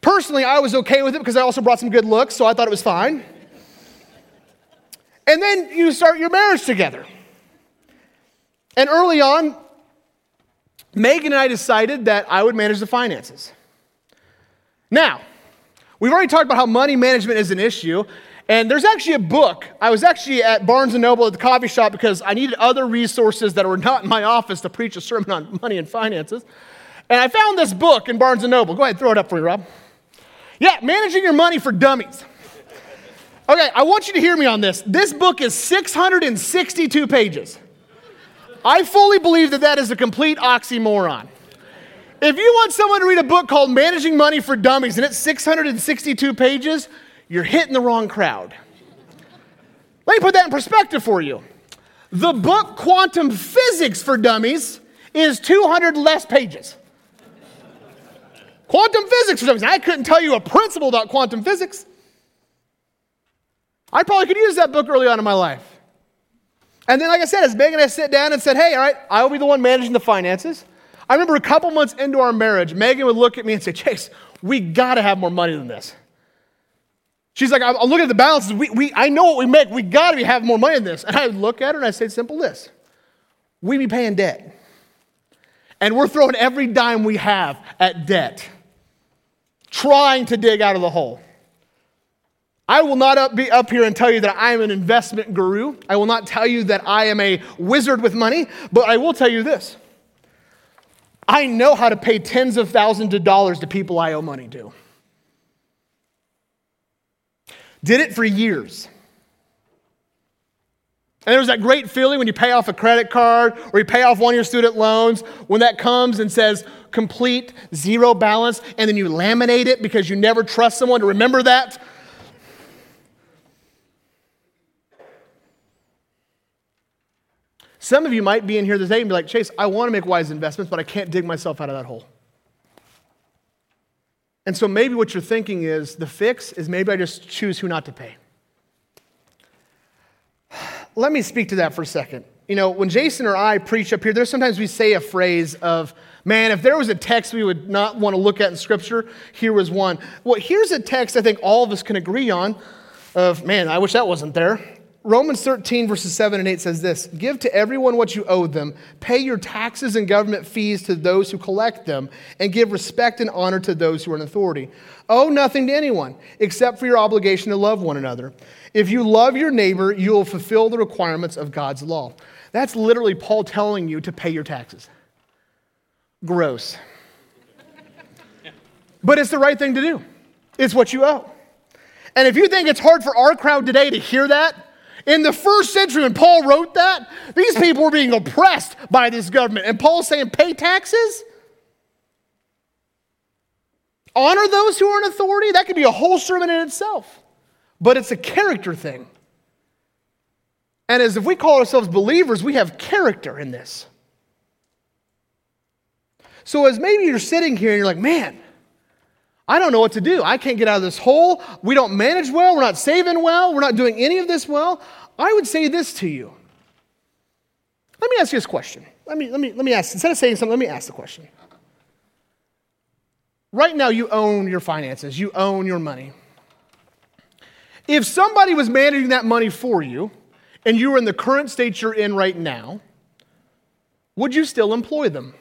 Personally, 0.00 0.44
I 0.44 0.60
was 0.60 0.76
okay 0.76 1.02
with 1.02 1.16
it 1.16 1.18
because 1.18 1.36
I 1.36 1.40
also 1.40 1.60
brought 1.60 1.80
some 1.80 1.90
good 1.90 2.04
looks, 2.04 2.36
so 2.36 2.46
I 2.46 2.54
thought 2.54 2.68
it 2.68 2.70
was 2.70 2.82
fine. 2.82 3.24
And 5.26 5.42
then 5.42 5.76
you 5.76 5.90
start 5.90 6.20
your 6.20 6.30
marriage 6.30 6.64
together. 6.64 7.04
And 8.76 8.88
early 8.88 9.20
on, 9.20 9.56
Megan 10.94 11.32
and 11.32 11.40
I 11.40 11.48
decided 11.48 12.04
that 12.04 12.26
I 12.30 12.44
would 12.44 12.54
manage 12.54 12.78
the 12.78 12.86
finances. 12.86 13.52
Now, 14.92 15.22
we've 16.00 16.12
already 16.12 16.28
talked 16.28 16.44
about 16.44 16.56
how 16.56 16.66
money 16.66 16.96
management 16.96 17.38
is 17.38 17.50
an 17.50 17.58
issue, 17.58 18.04
and 18.48 18.70
there's 18.70 18.84
actually 18.84 19.14
a 19.14 19.18
book. 19.18 19.66
I 19.80 19.90
was 19.90 20.02
actually 20.02 20.42
at 20.42 20.64
Barnes 20.64 20.94
and 20.94 21.02
Noble 21.02 21.26
at 21.26 21.32
the 21.32 21.38
coffee 21.38 21.68
shop 21.68 21.92
because 21.92 22.22
I 22.24 22.34
needed 22.34 22.54
other 22.54 22.86
resources 22.86 23.54
that 23.54 23.66
were 23.66 23.76
not 23.76 24.04
in 24.04 24.08
my 24.08 24.22
office 24.22 24.60
to 24.62 24.70
preach 24.70 24.96
a 24.96 25.00
sermon 25.00 25.30
on 25.30 25.58
money 25.62 25.76
and 25.76 25.88
finances. 25.88 26.44
And 27.10 27.20
I 27.20 27.28
found 27.28 27.58
this 27.58 27.72
book 27.72 28.08
in 28.08 28.18
Barnes 28.18 28.44
and 28.44 28.50
Noble. 28.50 28.74
Go 28.74 28.84
ahead, 28.84 28.98
throw 28.98 29.10
it 29.10 29.18
up 29.18 29.28
for 29.28 29.36
me, 29.36 29.42
Rob. 29.42 29.66
Yeah, 30.58 30.78
Managing 30.82 31.22
Your 31.22 31.32
Money 31.32 31.58
for 31.58 31.72
Dummies. 31.72 32.24
Okay, 33.48 33.70
I 33.74 33.82
want 33.84 34.08
you 34.08 34.14
to 34.14 34.20
hear 34.20 34.36
me 34.36 34.44
on 34.44 34.60
this. 34.60 34.82
This 34.86 35.12
book 35.12 35.40
is 35.40 35.54
662 35.54 37.06
pages. 37.06 37.58
I 38.64 38.82
fully 38.82 39.18
believe 39.18 39.52
that 39.52 39.62
that 39.62 39.78
is 39.78 39.90
a 39.90 39.96
complete 39.96 40.36
oxymoron. 40.38 41.28
If 42.20 42.36
you 42.36 42.52
want 42.54 42.72
someone 42.72 43.00
to 43.00 43.06
read 43.06 43.18
a 43.18 43.24
book 43.24 43.48
called 43.48 43.70
Managing 43.70 44.16
Money 44.16 44.40
for 44.40 44.56
Dummies 44.56 44.98
and 44.98 45.04
it's 45.04 45.16
662 45.18 46.34
pages, 46.34 46.88
you're 47.28 47.44
hitting 47.44 47.72
the 47.72 47.80
wrong 47.80 48.08
crowd. 48.08 48.54
Let 50.06 50.14
me 50.14 50.20
put 50.20 50.34
that 50.34 50.46
in 50.46 50.50
perspective 50.50 51.02
for 51.04 51.20
you. 51.20 51.42
The 52.10 52.32
book 52.32 52.76
Quantum 52.76 53.30
Physics 53.30 54.02
for 54.02 54.16
Dummies 54.16 54.80
is 55.14 55.38
200 55.38 55.96
less 55.96 56.26
pages. 56.26 56.76
Quantum 58.68 59.04
physics 59.08 59.40
for 59.40 59.46
dummies. 59.46 59.62
I 59.62 59.78
couldn't 59.78 60.04
tell 60.04 60.20
you 60.20 60.34
a 60.34 60.40
principle 60.40 60.88
about 60.88 61.08
quantum 61.08 61.42
physics. 61.42 61.86
I 63.90 64.02
probably 64.02 64.26
could 64.26 64.36
use 64.36 64.56
that 64.56 64.72
book 64.72 64.88
early 64.90 65.06
on 65.06 65.18
in 65.18 65.24
my 65.24 65.32
life. 65.32 65.64
And 66.86 67.00
then, 67.00 67.08
like 67.08 67.22
I 67.22 67.24
said, 67.24 67.44
as 67.44 67.54
Megan 67.54 67.74
and 67.74 67.82
I 67.82 67.86
sit 67.86 68.10
down 68.10 68.34
and 68.34 68.42
said, 68.42 68.56
hey, 68.56 68.74
all 68.74 68.80
right, 68.80 68.96
I 69.10 69.22
will 69.22 69.30
be 69.30 69.38
the 69.38 69.46
one 69.46 69.62
managing 69.62 69.92
the 69.92 70.00
finances. 70.00 70.66
I 71.08 71.14
remember 71.14 71.36
a 71.36 71.40
couple 71.40 71.70
months 71.70 71.94
into 71.94 72.20
our 72.20 72.32
marriage, 72.32 72.74
Megan 72.74 73.06
would 73.06 73.16
look 73.16 73.38
at 73.38 73.46
me 73.46 73.54
and 73.54 73.62
say, 73.62 73.72
Chase, 73.72 74.10
we 74.42 74.60
got 74.60 74.94
to 74.94 75.02
have 75.02 75.18
more 75.18 75.30
money 75.30 75.56
than 75.56 75.68
this. 75.68 75.94
She's 77.34 77.52
like, 77.52 77.62
I'm 77.62 77.76
looking 77.76 78.00
at 78.00 78.08
the 78.08 78.14
balances. 78.14 78.52
We, 78.52 78.68
we, 78.70 78.92
I 78.94 79.08
know 79.10 79.22
what 79.24 79.36
we 79.38 79.46
make. 79.46 79.70
We 79.70 79.82
got 79.82 80.10
to 80.10 80.16
be 80.16 80.24
having 80.24 80.46
more 80.46 80.58
money 80.58 80.74
than 80.74 80.84
this. 80.84 81.04
And 81.04 81.16
I 81.16 81.28
would 81.28 81.36
look 81.36 81.62
at 81.62 81.74
her 81.74 81.80
and 81.80 81.86
I 81.86 81.92
say, 81.92 82.08
simple 82.08 82.36
this. 82.36 82.68
We 83.62 83.78
be 83.78 83.86
paying 83.86 84.16
debt. 84.16 84.56
And 85.80 85.96
we're 85.96 86.08
throwing 86.08 86.34
every 86.34 86.66
dime 86.66 87.04
we 87.04 87.16
have 87.16 87.56
at 87.78 88.06
debt, 88.06 88.48
trying 89.70 90.26
to 90.26 90.36
dig 90.36 90.60
out 90.60 90.74
of 90.74 90.82
the 90.82 90.90
hole. 90.90 91.20
I 92.68 92.82
will 92.82 92.96
not 92.96 93.16
up, 93.16 93.34
be 93.34 93.50
up 93.50 93.70
here 93.70 93.84
and 93.84 93.94
tell 93.94 94.10
you 94.10 94.20
that 94.20 94.36
I 94.36 94.52
am 94.52 94.60
an 94.60 94.70
investment 94.70 95.32
guru. 95.32 95.76
I 95.88 95.96
will 95.96 96.06
not 96.06 96.26
tell 96.26 96.46
you 96.46 96.64
that 96.64 96.86
I 96.86 97.06
am 97.06 97.20
a 97.20 97.40
wizard 97.56 98.02
with 98.02 98.14
money, 98.14 98.46
but 98.72 98.88
I 98.88 98.96
will 98.96 99.14
tell 99.14 99.28
you 99.28 99.42
this. 99.42 99.76
I 101.28 101.46
know 101.46 101.74
how 101.74 101.90
to 101.90 101.96
pay 101.96 102.18
tens 102.18 102.56
of 102.56 102.70
thousands 102.70 103.12
of 103.12 103.22
dollars 103.22 103.58
to 103.60 103.66
people 103.66 103.98
I 103.98 104.14
owe 104.14 104.22
money 104.22 104.48
to. 104.48 104.72
Did 107.84 108.00
it 108.00 108.14
for 108.14 108.24
years. 108.24 108.88
And 111.26 111.32
there 111.34 111.38
was 111.38 111.48
that 111.48 111.60
great 111.60 111.90
feeling 111.90 112.18
when 112.18 112.26
you 112.26 112.32
pay 112.32 112.52
off 112.52 112.68
a 112.68 112.72
credit 112.72 113.10
card 113.10 113.58
or 113.74 113.78
you 113.78 113.84
pay 113.84 114.02
off 114.02 114.18
one 114.18 114.32
of 114.32 114.36
your 114.36 114.44
student 114.44 114.76
loans, 114.76 115.20
when 115.46 115.60
that 115.60 115.76
comes 115.76 116.20
and 116.20 116.32
says 116.32 116.64
complete 116.90 117.52
zero 117.74 118.14
balance, 118.14 118.62
and 118.78 118.88
then 118.88 118.96
you 118.96 119.08
laminate 119.10 119.66
it 119.66 119.82
because 119.82 120.08
you 120.08 120.16
never 120.16 120.42
trust 120.42 120.78
someone 120.78 121.00
to 121.00 121.06
remember 121.06 121.42
that. 121.42 121.82
Some 127.78 128.06
of 128.06 128.12
you 128.12 128.22
might 128.22 128.46
be 128.46 128.58
in 128.58 128.64
here 128.64 128.78
today 128.78 129.00
and 129.00 129.08
be 129.08 129.12
like, 129.12 129.26
Chase, 129.26 129.50
I 129.56 129.66
want 129.66 129.88
to 129.88 129.92
make 129.92 130.06
wise 130.06 130.30
investments, 130.30 130.68
but 130.68 130.78
I 130.78 130.82
can't 130.82 131.10
dig 131.10 131.24
myself 131.24 131.60
out 131.60 131.68
of 131.68 131.76
that 131.76 131.84
hole. 131.84 132.04
And 134.46 134.56
so 134.56 134.66
maybe 134.66 134.94
what 134.94 135.14
you're 135.14 135.20
thinking 135.20 135.64
is 135.64 135.96
the 135.96 136.06
fix 136.06 136.52
is 136.52 136.68
maybe 136.68 136.90
I 136.90 136.96
just 136.96 137.28
choose 137.28 137.58
who 137.58 137.68
not 137.68 137.84
to 137.84 137.92
pay. 137.92 138.16
Let 140.96 141.12
me 141.12 141.22
speak 141.22 141.50
to 141.50 141.56
that 141.56 141.74
for 141.74 141.82
a 141.82 141.86
second. 141.86 142.24
You 142.48 142.56
know, 142.56 142.70
when 142.70 142.88
Jason 142.88 143.26
or 143.26 143.36
I 143.36 143.58
preach 143.58 143.92
up 143.92 144.02
here, 144.02 144.14
there's 144.14 144.30
sometimes 144.30 144.58
we 144.58 144.66
say 144.66 144.94
a 144.94 145.00
phrase 145.00 145.54
of, 145.56 145.92
man, 146.24 146.50
if 146.50 146.62
there 146.62 146.78
was 146.78 146.88
a 146.88 146.94
text 146.94 147.34
we 147.34 147.44
would 147.44 147.68
not 147.68 147.96
want 147.96 148.16
to 148.16 148.20
look 148.20 148.40
at 148.40 148.50
in 148.50 148.56
Scripture, 148.56 149.06
here 149.32 149.52
was 149.52 149.70
one. 149.70 149.98
Well, 150.24 150.40
here's 150.40 150.70
a 150.70 150.80
text 150.80 151.16
I 151.16 151.20
think 151.20 151.38
all 151.42 151.62
of 151.62 151.70
us 151.70 151.82
can 151.82 151.96
agree 151.96 152.30
on 152.30 152.56
of, 153.14 153.44
man, 153.44 153.68
I 153.68 153.76
wish 153.78 153.92
that 153.92 154.08
wasn't 154.08 154.32
there. 154.32 154.77
Romans 155.08 155.42
13, 155.42 155.88
verses 155.88 156.12
7 156.12 156.38
and 156.38 156.46
8 156.46 156.60
says 156.60 156.82
this 156.82 157.06
Give 157.06 157.38
to 157.38 157.54
everyone 157.54 157.96
what 157.96 158.14
you 158.14 158.26
owe 158.26 158.46
them, 158.46 158.74
pay 159.00 159.16
your 159.16 159.38
taxes 159.38 159.96
and 159.96 160.06
government 160.06 160.46
fees 160.46 160.82
to 160.82 160.94
those 160.94 161.30
who 161.30 161.38
collect 161.38 161.86
them, 161.86 162.10
and 162.38 162.52
give 162.52 162.72
respect 162.72 163.18
and 163.22 163.30
honor 163.30 163.58
to 163.60 163.74
those 163.74 164.04
who 164.04 164.12
are 164.12 164.16
in 164.16 164.20
authority. 164.20 164.68
Owe 165.08 165.30
nothing 165.30 165.66
to 165.68 165.72
anyone 165.72 166.14
except 166.40 166.78
for 166.78 166.84
your 166.84 166.98
obligation 166.98 167.48
to 167.48 167.56
love 167.56 167.80
one 167.80 167.96
another. 167.96 168.34
If 168.74 168.90
you 168.90 169.02
love 169.02 169.34
your 169.34 169.50
neighbor, 169.50 169.92
you 169.92 170.12
will 170.12 170.26
fulfill 170.26 170.68
the 170.68 170.76
requirements 170.76 171.38
of 171.38 171.50
God's 171.50 171.82
law. 171.82 172.12
That's 172.52 172.76
literally 172.76 173.14
Paul 173.14 173.44
telling 173.44 173.88
you 173.88 174.02
to 174.02 174.12
pay 174.12 174.28
your 174.28 174.44
taxes. 174.44 174.90
Gross. 176.22 176.76
but 179.02 179.18
it's 179.18 179.30
the 179.30 179.38
right 179.38 179.58
thing 179.58 179.74
to 179.74 179.80
do. 179.80 180.04
It's 180.58 180.74
what 180.74 180.92
you 180.92 181.06
owe. 181.06 181.30
And 182.14 182.28
if 182.28 182.36
you 182.36 182.46
think 182.48 182.68
it's 182.68 182.80
hard 182.80 183.02
for 183.02 183.16
our 183.16 183.34
crowd 183.34 183.64
today 183.64 183.88
to 183.88 183.98
hear 183.98 184.28
that, 184.28 184.66
in 185.08 185.22
the 185.22 185.32
first 185.32 185.72
century, 185.72 186.02
when 186.02 186.12
Paul 186.12 186.46
wrote 186.46 186.74
that, 186.74 187.10
these 187.34 187.56
people 187.56 187.84
were 187.84 187.90
being 187.90 188.12
oppressed 188.12 188.76
by 188.90 189.08
this 189.08 189.30
government. 189.30 189.66
And 189.66 189.80
Paul's 189.80 190.06
saying, 190.06 190.30
pay 190.30 190.52
taxes? 190.52 191.24
Honor 194.14 194.46
those 194.48 194.78
who 194.78 194.86
are 194.86 195.02
in 195.02 195.08
authority? 195.08 195.52
That 195.52 195.66
could 195.66 195.76
be 195.76 195.84
a 195.84 195.90
whole 195.90 196.18
sermon 196.18 196.50
in 196.50 196.60
itself. 196.60 197.22
But 197.80 197.96
it's 197.96 198.10
a 198.10 198.16
character 198.16 198.74
thing. 198.74 199.06
And 200.90 201.02
as 201.02 201.16
if 201.16 201.24
we 201.24 201.36
call 201.36 201.58
ourselves 201.58 201.88
believers, 201.88 202.42
we 202.42 202.54
have 202.54 202.76
character 202.76 203.38
in 203.38 203.50
this. 203.50 203.86
So, 206.44 206.66
as 206.66 206.78
maybe 206.78 207.04
you're 207.04 207.18
sitting 207.18 207.56
here 207.56 207.70
and 207.70 207.78
you're 207.78 207.86
like, 207.86 207.98
man, 207.98 208.38
I 209.48 209.58
don't 209.58 209.72
know 209.72 209.80
what 209.80 209.92
to 209.92 210.00
do. 210.00 210.22
I 210.22 210.36
can't 210.36 210.58
get 210.58 210.68
out 210.68 210.76
of 210.76 210.82
this 210.82 210.98
hole. 210.98 211.42
We 211.62 211.74
don't 211.74 211.96
manage 211.96 212.30
well. 212.30 212.54
We're 212.54 212.60
not 212.60 212.76
saving 212.76 213.22
well. 213.22 213.54
We're 213.54 213.60
not 213.60 213.76
doing 213.76 213.96
any 213.96 214.18
of 214.18 214.28
this 214.28 214.46
well. 214.46 214.82
I 215.18 215.32
would 215.32 215.46
say 215.46 215.68
this 215.68 215.94
to 215.94 216.06
you. 216.06 216.32
Let 218.00 218.10
me 218.10 218.16
ask 218.20 218.32
you 218.32 218.36
this 218.36 218.46
question. 218.46 218.84
Let 219.06 219.16
me, 219.16 219.30
let 219.30 219.40
me, 219.40 219.52
let 219.52 219.64
me 219.64 219.72
ask, 219.72 219.94
instead 219.94 220.12
of 220.12 220.18
saying 220.18 220.36
something, 220.36 220.50
let 220.50 220.58
me 220.58 220.66
ask 220.66 220.86
the 220.86 220.92
question. 220.92 221.26
Right 223.50 223.74
now, 223.74 223.88
you 223.88 224.08
own 224.10 224.46
your 224.46 224.60
finances, 224.60 225.18
you 225.18 225.32
own 225.34 225.66
your 225.66 225.78
money. 225.78 226.12
If 227.88 228.04
somebody 228.04 228.52
was 228.52 228.68
managing 228.68 229.08
that 229.08 229.24
money 229.24 229.48
for 229.48 229.82
you, 229.82 230.10
and 230.66 230.78
you 230.78 230.90
were 230.90 230.98
in 230.98 231.06
the 231.06 231.14
current 231.14 231.50
state 231.50 231.80
you're 231.80 231.94
in 231.94 232.14
right 232.14 232.36
now, 232.36 232.80
would 234.16 234.34
you 234.34 234.44
still 234.44 234.74
employ 234.74 235.08
them? 235.08 235.34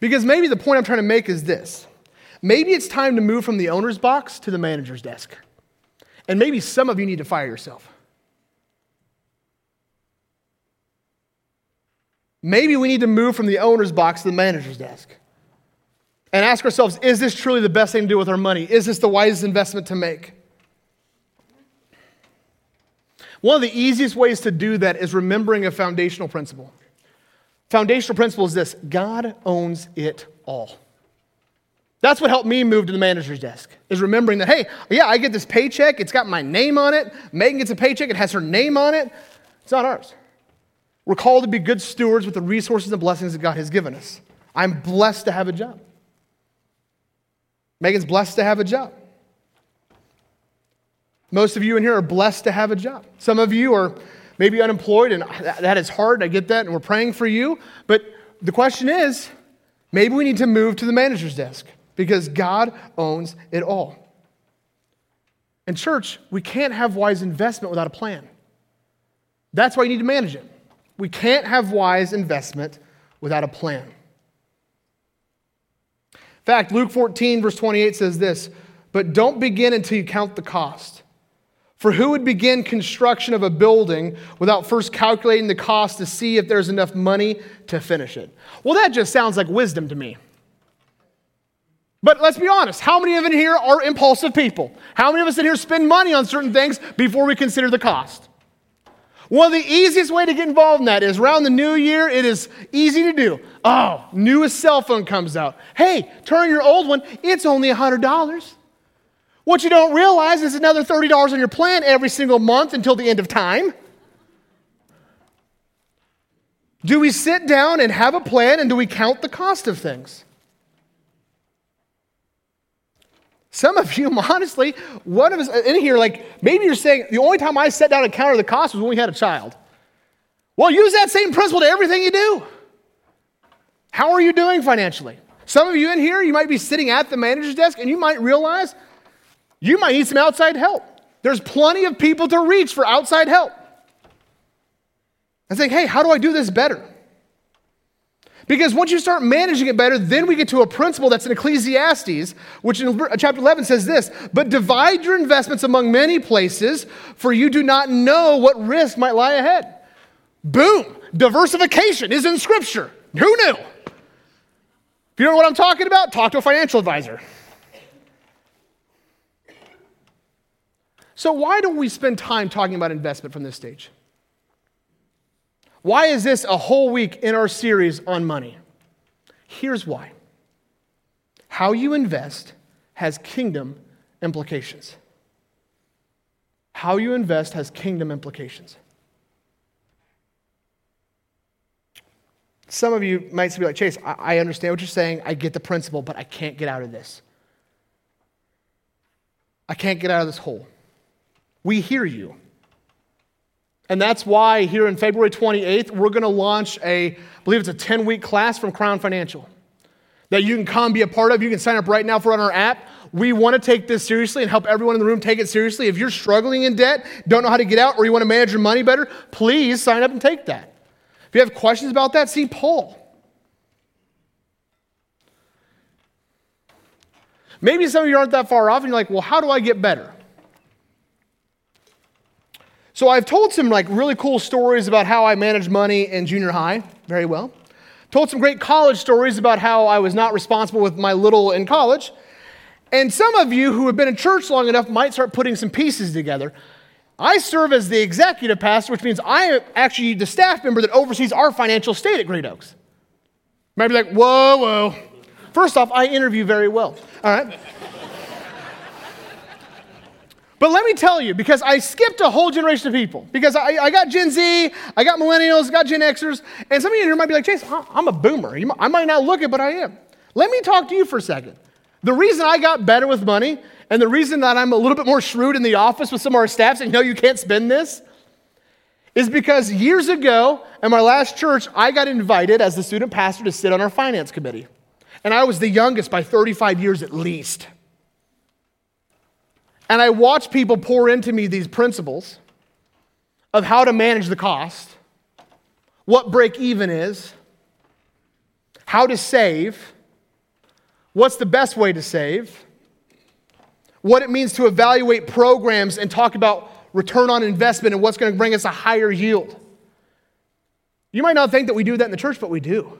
Because 0.00 0.24
maybe 0.24 0.48
the 0.48 0.56
point 0.56 0.78
I'm 0.78 0.84
trying 0.84 0.98
to 0.98 1.02
make 1.02 1.28
is 1.28 1.44
this 1.44 1.86
maybe 2.42 2.72
it's 2.72 2.88
time 2.88 3.16
to 3.16 3.22
move 3.22 3.44
from 3.44 3.58
the 3.58 3.68
owner's 3.68 3.98
box 3.98 4.40
to 4.40 4.50
the 4.50 4.58
manager's 4.58 5.02
desk. 5.02 5.36
And 6.26 6.38
maybe 6.38 6.60
some 6.60 6.88
of 6.88 6.98
you 6.98 7.06
need 7.06 7.18
to 7.18 7.24
fire 7.24 7.46
yourself. 7.46 7.88
Maybe 12.42 12.76
we 12.76 12.88
need 12.88 13.00
to 13.00 13.06
move 13.06 13.36
from 13.36 13.46
the 13.46 13.58
owner's 13.58 13.92
box 13.92 14.22
to 14.22 14.28
the 14.28 14.34
manager's 14.34 14.78
desk 14.78 15.14
and 16.32 16.44
ask 16.44 16.64
ourselves 16.64 16.98
is 17.02 17.18
this 17.18 17.34
truly 17.34 17.60
the 17.60 17.68
best 17.68 17.92
thing 17.92 18.02
to 18.02 18.08
do 18.08 18.18
with 18.18 18.28
our 18.28 18.38
money? 18.38 18.64
Is 18.64 18.86
this 18.86 18.98
the 18.98 19.08
wisest 19.08 19.44
investment 19.44 19.86
to 19.88 19.94
make? 19.94 20.32
One 23.40 23.56
of 23.56 23.62
the 23.62 23.78
easiest 23.78 24.16
ways 24.16 24.40
to 24.40 24.50
do 24.50 24.78
that 24.78 24.96
is 24.96 25.14
remembering 25.14 25.66
a 25.66 25.70
foundational 25.70 26.28
principle. 26.28 26.72
Foundational 27.70 28.16
principle 28.16 28.44
is 28.44 28.52
this 28.52 28.74
God 28.88 29.34
owns 29.46 29.88
it 29.96 30.26
all. 30.44 30.76
That's 32.02 32.20
what 32.20 32.30
helped 32.30 32.46
me 32.46 32.64
move 32.64 32.86
to 32.86 32.92
the 32.92 32.98
manager's 32.98 33.38
desk, 33.38 33.70
is 33.88 34.00
remembering 34.00 34.38
that, 34.38 34.48
hey, 34.48 34.66
yeah, 34.88 35.06
I 35.06 35.18
get 35.18 35.32
this 35.32 35.44
paycheck. 35.44 36.00
It's 36.00 36.12
got 36.12 36.26
my 36.26 36.42
name 36.42 36.78
on 36.78 36.94
it. 36.94 37.12
Megan 37.32 37.58
gets 37.58 37.70
a 37.70 37.76
paycheck. 37.76 38.08
It 38.10 38.16
has 38.16 38.32
her 38.32 38.40
name 38.40 38.76
on 38.76 38.94
it. 38.94 39.12
It's 39.62 39.72
not 39.72 39.84
ours. 39.84 40.14
We're 41.04 41.14
called 41.14 41.44
to 41.44 41.48
be 41.48 41.58
good 41.58 41.80
stewards 41.82 42.24
with 42.24 42.34
the 42.34 42.40
resources 42.40 42.90
and 42.90 43.00
blessings 43.00 43.32
that 43.34 43.40
God 43.40 43.56
has 43.56 43.70
given 43.70 43.94
us. 43.94 44.20
I'm 44.54 44.80
blessed 44.80 45.26
to 45.26 45.32
have 45.32 45.46
a 45.48 45.52
job. 45.52 45.80
Megan's 47.80 48.04
blessed 48.04 48.36
to 48.36 48.44
have 48.44 48.60
a 48.60 48.64
job. 48.64 48.92
Most 51.30 51.56
of 51.56 51.62
you 51.62 51.76
in 51.76 51.82
here 51.82 51.94
are 51.94 52.02
blessed 52.02 52.44
to 52.44 52.52
have 52.52 52.70
a 52.70 52.76
job. 52.76 53.06
Some 53.18 53.38
of 53.38 53.52
you 53.52 53.74
are 53.74 53.94
maybe 54.40 54.62
unemployed, 54.62 55.12
and 55.12 55.22
that 55.60 55.76
is 55.76 55.90
hard. 55.90 56.22
I 56.22 56.28
get 56.28 56.48
that, 56.48 56.64
and 56.64 56.72
we're 56.72 56.80
praying 56.80 57.12
for 57.12 57.26
you. 57.26 57.58
But 57.86 58.02
the 58.40 58.50
question 58.50 58.88
is 58.88 59.28
maybe 59.92 60.14
we 60.14 60.24
need 60.24 60.38
to 60.38 60.46
move 60.46 60.76
to 60.76 60.86
the 60.86 60.92
manager's 60.92 61.36
desk 61.36 61.66
because 61.94 62.28
God 62.28 62.72
owns 62.96 63.36
it 63.52 63.62
all. 63.62 63.96
In 65.66 65.74
church, 65.74 66.18
we 66.30 66.40
can't 66.40 66.72
have 66.72 66.96
wise 66.96 67.20
investment 67.20 67.70
without 67.70 67.86
a 67.86 67.90
plan. 67.90 68.26
That's 69.52 69.76
why 69.76 69.82
you 69.82 69.90
need 69.90 69.98
to 69.98 70.04
manage 70.04 70.34
it. 70.34 70.44
We 70.96 71.10
can't 71.10 71.46
have 71.46 71.70
wise 71.70 72.14
investment 72.14 72.78
without 73.20 73.44
a 73.44 73.48
plan. 73.48 73.86
In 76.14 76.46
fact, 76.46 76.72
Luke 76.72 76.90
14, 76.90 77.42
verse 77.42 77.56
28 77.56 77.94
says 77.94 78.18
this 78.18 78.48
But 78.92 79.12
don't 79.12 79.38
begin 79.38 79.74
until 79.74 79.98
you 79.98 80.04
count 80.04 80.34
the 80.34 80.42
cost 80.42 81.02
for 81.80 81.92
who 81.92 82.10
would 82.10 82.26
begin 82.26 82.62
construction 82.62 83.32
of 83.32 83.42
a 83.42 83.48
building 83.48 84.14
without 84.38 84.66
first 84.66 84.92
calculating 84.92 85.46
the 85.46 85.54
cost 85.54 85.96
to 85.96 86.04
see 86.04 86.36
if 86.36 86.46
there's 86.46 86.68
enough 86.68 86.94
money 86.94 87.40
to 87.68 87.80
finish 87.80 88.18
it? 88.18 88.36
Well, 88.62 88.74
that 88.74 88.88
just 88.92 89.14
sounds 89.14 89.38
like 89.38 89.48
wisdom 89.48 89.88
to 89.88 89.94
me. 89.94 90.18
But 92.02 92.20
let's 92.20 92.38
be 92.38 92.48
honest, 92.48 92.80
how 92.80 93.00
many 93.00 93.16
of 93.16 93.24
in 93.24 93.32
here 93.32 93.56
are 93.56 93.82
impulsive 93.82 94.34
people? 94.34 94.74
How 94.94 95.10
many 95.10 95.22
of 95.22 95.28
us 95.28 95.38
in 95.38 95.46
here 95.46 95.56
spend 95.56 95.88
money 95.88 96.12
on 96.12 96.26
certain 96.26 96.52
things 96.52 96.78
before 96.98 97.24
we 97.24 97.34
consider 97.34 97.70
the 97.70 97.78
cost? 97.78 98.28
One 99.30 99.46
of 99.46 99.52
the 99.52 99.66
easiest 99.66 100.10
way 100.10 100.26
to 100.26 100.34
get 100.34 100.48
involved 100.48 100.80
in 100.80 100.84
that 100.86 101.02
is 101.02 101.18
around 101.18 101.44
the 101.44 101.50
new 101.50 101.74
year, 101.74 102.10
it 102.10 102.26
is 102.26 102.50
easy 102.72 103.04
to 103.04 103.12
do. 103.14 103.40
Oh, 103.64 104.04
newest 104.12 104.60
cell 104.60 104.82
phone 104.82 105.06
comes 105.06 105.34
out. 105.34 105.56
Hey, 105.74 106.12
turn 106.26 106.50
your 106.50 106.62
old 106.62 106.88
one, 106.88 107.02
it's 107.22 107.46
only 107.46 107.70
$100. 107.70 108.54
What 109.44 109.64
you 109.64 109.70
don't 109.70 109.94
realize 109.94 110.42
is 110.42 110.54
another 110.54 110.84
$30 110.84 111.32
on 111.32 111.38
your 111.38 111.48
plan 111.48 111.82
every 111.84 112.08
single 112.08 112.38
month 112.38 112.74
until 112.74 112.94
the 112.94 113.08
end 113.08 113.18
of 113.18 113.28
time. 113.28 113.72
Do 116.84 117.00
we 117.00 117.10
sit 117.10 117.46
down 117.46 117.80
and 117.80 117.92
have 117.92 118.14
a 118.14 118.20
plan 118.20 118.60
and 118.60 118.70
do 118.70 118.76
we 118.76 118.86
count 118.86 119.22
the 119.22 119.28
cost 119.28 119.66
of 119.66 119.78
things? 119.78 120.24
Some 123.50 123.76
of 123.76 123.98
you, 123.98 124.10
honestly, 124.30 124.74
one 125.04 125.32
of 125.32 125.40
us 125.40 125.48
uh, 125.48 125.62
in 125.66 125.80
here, 125.80 125.98
like 125.98 126.42
maybe 126.42 126.64
you're 126.64 126.74
saying 126.74 127.06
the 127.10 127.18
only 127.18 127.38
time 127.38 127.58
I 127.58 127.68
sat 127.68 127.90
down 127.90 128.04
and 128.04 128.12
counted 128.12 128.38
the 128.38 128.44
cost 128.44 128.74
was 128.74 128.80
when 128.80 128.90
we 128.90 128.96
had 128.96 129.08
a 129.08 129.14
child. 129.14 129.56
Well, 130.56 130.70
use 130.70 130.92
that 130.92 131.10
same 131.10 131.32
principle 131.32 131.60
to 131.60 131.66
everything 131.66 132.02
you 132.02 132.10
do. 132.10 132.42
How 133.92 134.12
are 134.12 134.20
you 134.20 134.32
doing 134.32 134.62
financially? 134.62 135.18
Some 135.46 135.68
of 135.68 135.74
you 135.74 135.92
in 135.92 135.98
here, 135.98 136.22
you 136.22 136.32
might 136.32 136.48
be 136.48 136.58
sitting 136.58 136.90
at 136.90 137.10
the 137.10 137.16
manager's 137.16 137.54
desk 137.56 137.78
and 137.78 137.90
you 137.90 137.98
might 137.98 138.20
realize 138.20 138.74
you 139.60 139.78
might 139.78 139.92
need 139.92 140.06
some 140.06 140.18
outside 140.18 140.56
help. 140.56 140.82
There's 141.22 141.40
plenty 141.40 141.84
of 141.84 141.98
people 141.98 142.28
to 142.28 142.40
reach 142.40 142.72
for 142.72 142.86
outside 142.86 143.28
help. 143.28 143.52
And 145.48 145.58
think, 145.58 145.72
hey, 145.72 145.86
how 145.86 146.02
do 146.02 146.10
I 146.10 146.18
do 146.18 146.32
this 146.32 146.48
better? 146.48 146.86
Because 148.46 148.74
once 148.74 148.90
you 148.90 148.98
start 148.98 149.22
managing 149.22 149.68
it 149.68 149.76
better, 149.76 149.98
then 149.98 150.26
we 150.26 150.34
get 150.34 150.48
to 150.48 150.62
a 150.62 150.66
principle 150.66 151.08
that's 151.08 151.26
in 151.26 151.30
Ecclesiastes, 151.30 152.32
which 152.62 152.80
in 152.80 153.00
chapter 153.16 153.40
11 153.40 153.64
says 153.64 153.84
this 153.84 154.10
But 154.32 154.48
divide 154.48 155.04
your 155.04 155.16
investments 155.16 155.62
among 155.62 155.92
many 155.92 156.18
places, 156.18 156.84
for 157.14 157.32
you 157.32 157.50
do 157.50 157.62
not 157.62 157.90
know 157.90 158.38
what 158.38 158.60
risk 158.60 158.98
might 158.98 159.14
lie 159.14 159.34
ahead. 159.34 159.76
Boom! 160.42 160.96
Diversification 161.14 162.12
is 162.12 162.24
in 162.24 162.38
Scripture. 162.38 162.90
Who 163.12 163.36
knew? 163.36 163.54
If 163.54 165.18
you 165.18 165.26
don't 165.26 165.34
know 165.34 165.36
what 165.36 165.46
I'm 165.46 165.54
talking 165.54 165.86
about, 165.86 166.12
talk 166.12 166.32
to 166.32 166.38
a 166.38 166.42
financial 166.42 166.78
advisor. 166.80 167.20
So, 171.20 171.32
why 171.32 171.60
don't 171.60 171.76
we 171.76 171.90
spend 171.90 172.16
time 172.16 172.48
talking 172.48 172.74
about 172.74 172.90
investment 172.90 173.34
from 173.34 173.42
this 173.42 173.54
stage? 173.54 173.90
Why 175.82 176.06
is 176.06 176.24
this 176.24 176.44
a 176.44 176.56
whole 176.56 176.88
week 176.88 177.16
in 177.16 177.34
our 177.34 177.46
series 177.46 178.00
on 178.06 178.24
money? 178.24 178.56
Here's 179.46 179.86
why 179.86 180.12
how 181.48 181.72
you 181.72 181.92
invest 181.92 182.54
has 182.94 183.18
kingdom 183.18 183.78
implications. 184.22 184.96
How 186.72 186.96
you 186.96 187.12
invest 187.12 187.52
has 187.52 187.68
kingdom 187.68 188.10
implications. 188.10 188.78
Some 192.68 192.94
of 192.94 193.02
you 193.02 193.28
might 193.30 193.54
be 193.58 193.66
like, 193.66 193.76
Chase, 193.76 193.98
I 194.02 194.38
understand 194.38 194.72
what 194.72 194.80
you're 194.80 194.88
saying. 194.88 195.20
I 195.26 195.34
get 195.34 195.52
the 195.52 195.60
principle, 195.60 196.00
but 196.00 196.16
I 196.16 196.24
can't 196.24 196.56
get 196.56 196.68
out 196.68 196.82
of 196.82 196.92
this. 196.92 197.20
I 199.68 199.74
can't 199.74 200.00
get 200.00 200.10
out 200.10 200.22
of 200.22 200.26
this 200.26 200.38
hole. 200.38 200.66
We 201.62 201.80
hear 201.80 202.04
you. 202.04 202.36
And 203.88 204.00
that's 204.00 204.24
why 204.24 204.66
here 204.66 204.86
in 204.86 204.96
February 204.96 205.30
28th, 205.30 205.90
we're 205.90 206.10
going 206.10 206.22
to 206.22 206.28
launch 206.28 206.78
a, 206.84 207.08
I 207.08 207.16
believe 207.44 207.60
it's 207.60 207.68
a 207.68 207.74
10 207.74 208.04
week 208.04 208.22
class 208.22 208.58
from 208.58 208.70
Crown 208.70 209.00
Financial 209.00 209.48
that 210.30 210.44
you 210.44 210.54
can 210.56 210.64
come 210.64 210.92
be 210.92 211.02
a 211.02 211.08
part 211.08 211.32
of. 211.32 211.42
You 211.42 211.50
can 211.50 211.58
sign 211.58 211.76
up 211.76 211.88
right 211.88 212.06
now 212.06 212.18
for 212.18 212.32
on 212.32 212.38
our 212.40 212.52
app. 212.52 212.88
We 213.12 213.32
want 213.32 213.54
to 213.54 213.58
take 213.60 213.88
this 213.88 214.06
seriously 214.06 214.42
and 214.42 214.50
help 214.50 214.64
everyone 214.66 214.94
in 214.94 215.00
the 215.00 215.04
room 215.04 215.18
take 215.18 215.40
it 215.40 215.48
seriously. 215.48 215.88
If 215.88 215.98
you're 215.98 216.10
struggling 216.10 216.62
in 216.62 216.76
debt, 216.76 217.04
don't 217.26 217.42
know 217.42 217.48
how 217.48 217.56
to 217.56 217.64
get 217.64 217.80
out, 217.80 217.98
or 217.98 218.04
you 218.04 218.12
want 218.12 218.22
to 218.22 218.28
manage 218.28 218.52
your 218.52 218.60
money 218.60 218.82
better, 218.82 219.06
please 219.32 219.82
sign 219.82 220.04
up 220.04 220.12
and 220.12 220.20
take 220.20 220.46
that. 220.46 220.72
If 221.28 221.34
you 221.34 221.40
have 221.40 221.54
questions 221.54 221.90
about 221.90 222.12
that, 222.12 222.28
see 222.28 222.46
Paul. 222.46 222.96
Maybe 227.60 227.88
some 227.88 228.04
of 228.04 228.08
you 228.08 228.16
aren't 228.16 228.30
that 228.30 228.48
far 228.48 228.70
off 228.70 228.82
and 228.82 228.88
you're 228.88 228.96
like, 228.96 229.10
well, 229.10 229.20
how 229.20 229.40
do 229.40 229.50
I 229.50 229.60
get 229.60 229.82
better? 229.82 230.14
So 233.00 233.08
I've 233.08 233.24
told 233.24 233.50
some 233.54 233.70
like 233.70 233.86
really 233.88 234.14
cool 234.14 234.38
stories 234.38 234.86
about 234.86 235.06
how 235.06 235.24
I 235.24 235.34
managed 235.34 235.70
money 235.70 236.02
in 236.06 236.26
junior 236.26 236.50
high 236.50 236.82
very 237.08 237.24
well. 237.24 237.50
Told 238.10 238.28
some 238.28 238.40
great 238.40 238.60
college 238.60 238.98
stories 238.98 239.38
about 239.38 239.58
how 239.58 239.86
I 239.86 239.98
was 240.00 240.14
not 240.14 240.34
responsible 240.34 240.82
with 240.82 240.98
my 240.98 241.14
little 241.14 241.52
in 241.52 241.64
college. 241.64 242.12
And 242.92 243.10
some 243.10 243.34
of 243.36 243.54
you 243.54 243.72
who 243.72 243.86
have 243.86 243.96
been 243.96 244.06
in 244.06 244.16
church 244.16 244.50
long 244.50 244.68
enough 244.68 244.90
might 244.90 245.14
start 245.14 245.32
putting 245.32 245.56
some 245.56 245.70
pieces 245.70 246.12
together. 246.12 246.52
I 247.18 247.38
serve 247.38 247.72
as 247.72 247.88
the 247.88 248.02
executive 248.02 248.60
pastor, 248.60 248.92
which 248.92 249.02
means 249.02 249.18
I 249.24 249.44
am 249.44 249.60
actually 249.74 250.12
the 250.12 250.26
staff 250.26 250.62
member 250.62 250.82
that 250.82 250.90
oversees 250.90 251.32
our 251.32 251.50
financial 251.52 251.94
state 251.94 252.20
at 252.20 252.26
Great 252.26 252.44
Oaks. 252.44 252.74
Might 253.76 253.88
be 253.88 253.94
like, 253.94 254.10
whoa, 254.10 254.58
whoa. 254.58 254.94
First 255.54 255.78
off, 255.78 255.90
I 255.90 256.04
interview 256.04 256.44
very 256.44 256.68
well. 256.68 256.96
All 257.24 257.34
right. 257.34 257.58
But 260.60 260.72
let 260.72 260.84
me 260.84 260.92
tell 260.92 261.22
you, 261.22 261.32
because 261.32 261.62
I 261.62 261.78
skipped 261.78 262.20
a 262.20 262.28
whole 262.28 262.50
generation 262.50 262.88
of 262.88 262.92
people, 262.92 263.26
because 263.32 263.56
I, 263.56 263.78
I 263.82 263.90
got 263.90 264.10
Gen 264.10 264.30
Z, 264.30 264.70
I 264.94 265.04
got 265.04 265.18
millennials, 265.18 265.68
I 265.68 265.70
got 265.70 265.86
Gen 265.86 266.02
Xers, 266.02 266.42
and 266.70 266.82
some 266.82 266.92
of 266.92 266.98
you 266.98 267.04
here 267.04 267.16
might 267.16 267.28
be 267.28 267.34
like, 267.34 267.46
Chase, 267.46 267.64
I'm 267.66 268.08
a 268.08 268.12
boomer. 268.12 268.54
I 268.78 268.88
might 268.88 269.06
not 269.06 269.24
look 269.24 269.40
it, 269.40 269.50
but 269.50 269.62
I 269.62 269.70
am. 269.70 269.96
Let 270.34 270.50
me 270.50 270.60
talk 270.60 270.86
to 270.90 270.94
you 270.94 271.06
for 271.06 271.16
a 271.16 271.22
second. 271.22 271.56
The 272.02 272.12
reason 272.12 272.44
I 272.44 272.58
got 272.58 272.84
better 272.84 273.06
with 273.06 273.24
money 273.24 273.58
and 273.88 274.02
the 274.02 274.08
reason 274.08 274.40
that 274.40 274.58
I'm 274.58 274.74
a 274.74 274.76
little 274.76 274.94
bit 274.96 275.06
more 275.06 275.22
shrewd 275.22 275.56
in 275.56 275.62
the 275.62 275.76
office 275.76 276.12
with 276.12 276.20
some 276.20 276.34
of 276.34 276.38
our 276.38 276.46
staff 276.46 276.76
saying, 276.76 276.90
no, 276.90 277.00
you 277.00 277.14
can't 277.14 277.38
spend 277.38 277.70
this, 277.70 278.02
is 279.14 279.30
because 279.30 279.72
years 279.72 280.08
ago 280.08 280.62
in 280.82 280.90
my 280.90 281.00
last 281.00 281.38
church, 281.38 281.68
I 281.74 281.90
got 281.90 282.06
invited 282.06 282.60
as 282.60 282.76
the 282.76 282.82
student 282.82 283.10
pastor 283.10 283.44
to 283.44 283.52
sit 283.52 283.72
on 283.72 283.80
our 283.80 283.90
finance 283.90 284.30
committee. 284.30 284.66
And 285.24 285.32
I 285.32 285.44
was 285.44 285.58
the 285.58 285.68
youngest 285.68 286.10
by 286.10 286.22
35 286.22 286.82
years 286.82 287.02
at 287.02 287.14
least. 287.14 287.66
And 289.90 290.00
I 290.00 290.08
watch 290.10 290.52
people 290.52 290.76
pour 290.76 291.08
into 291.08 291.32
me 291.32 291.48
these 291.48 291.66
principles 291.66 292.38
of 293.52 293.64
how 293.64 293.84
to 293.84 293.92
manage 293.92 294.28
the 294.28 294.36
cost, 294.36 294.88
what 296.04 296.30
break 296.30 296.60
even 296.60 296.88
is, 296.88 297.34
how 298.86 299.06
to 299.06 299.16
save 299.16 299.92
what's 301.12 301.36
the 301.36 301.46
best 301.46 301.76
way 301.76 301.92
to 301.92 302.00
save, 302.00 302.64
what 304.02 304.22
it 304.22 304.30
means 304.30 304.52
to 304.54 304.66
evaluate 304.66 305.26
programs 305.26 305.98
and 305.98 306.08
talk 306.08 306.36
about 306.36 306.70
return 306.92 307.28
on 307.28 307.42
investment 307.42 307.92
and 307.92 308.00
what's 308.00 308.16
going 308.16 308.32
to 308.32 308.38
bring 308.38 308.54
us 308.54 308.64
a 308.64 308.70
higher 308.70 309.10
yield. 309.10 309.58
You 311.10 311.24
might 311.24 311.34
not 311.34 311.50
think 311.50 311.66
that 311.66 311.74
we 311.74 311.82
do 311.82 311.96
that 311.96 312.04
in 312.04 312.12
the 312.12 312.16
church, 312.16 312.38
but 312.38 312.48
we 312.48 312.60
do. 312.60 312.96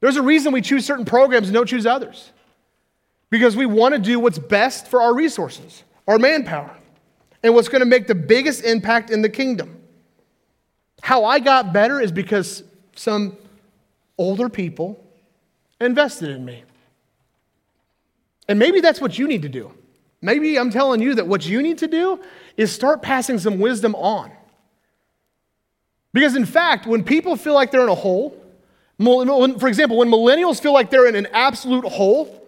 There's 0.00 0.16
a 0.16 0.22
reason 0.22 0.52
we 0.52 0.60
choose 0.60 0.84
certain 0.84 1.04
programs 1.04 1.46
and 1.46 1.54
don't 1.54 1.68
choose 1.68 1.86
others. 1.86 2.32
Because 3.32 3.56
we 3.56 3.64
want 3.64 3.94
to 3.94 3.98
do 3.98 4.20
what's 4.20 4.38
best 4.38 4.88
for 4.88 5.00
our 5.00 5.14
resources, 5.14 5.84
our 6.06 6.18
manpower, 6.18 6.76
and 7.42 7.54
what's 7.54 7.70
going 7.70 7.80
to 7.80 7.86
make 7.86 8.06
the 8.06 8.14
biggest 8.14 8.62
impact 8.62 9.08
in 9.08 9.22
the 9.22 9.28
kingdom. 9.30 9.80
How 11.00 11.24
I 11.24 11.38
got 11.38 11.72
better 11.72 11.98
is 11.98 12.12
because 12.12 12.62
some 12.94 13.38
older 14.18 14.50
people 14.50 15.02
invested 15.80 16.28
in 16.28 16.44
me. 16.44 16.62
And 18.48 18.58
maybe 18.58 18.80
that's 18.80 19.00
what 19.00 19.18
you 19.18 19.26
need 19.26 19.40
to 19.42 19.48
do. 19.48 19.72
Maybe 20.20 20.58
I'm 20.58 20.70
telling 20.70 21.00
you 21.00 21.14
that 21.14 21.26
what 21.26 21.46
you 21.46 21.62
need 21.62 21.78
to 21.78 21.88
do 21.88 22.20
is 22.58 22.70
start 22.70 23.00
passing 23.00 23.38
some 23.38 23.58
wisdom 23.58 23.94
on. 23.94 24.30
Because 26.12 26.36
in 26.36 26.44
fact, 26.44 26.86
when 26.86 27.02
people 27.02 27.36
feel 27.36 27.54
like 27.54 27.70
they're 27.70 27.82
in 27.82 27.88
a 27.88 27.94
hole, 27.94 28.38
for 28.98 29.68
example, 29.68 29.96
when 29.96 30.10
millennials 30.10 30.60
feel 30.60 30.74
like 30.74 30.90
they're 30.90 31.08
in 31.08 31.16
an 31.16 31.28
absolute 31.32 31.86
hole, 31.86 32.40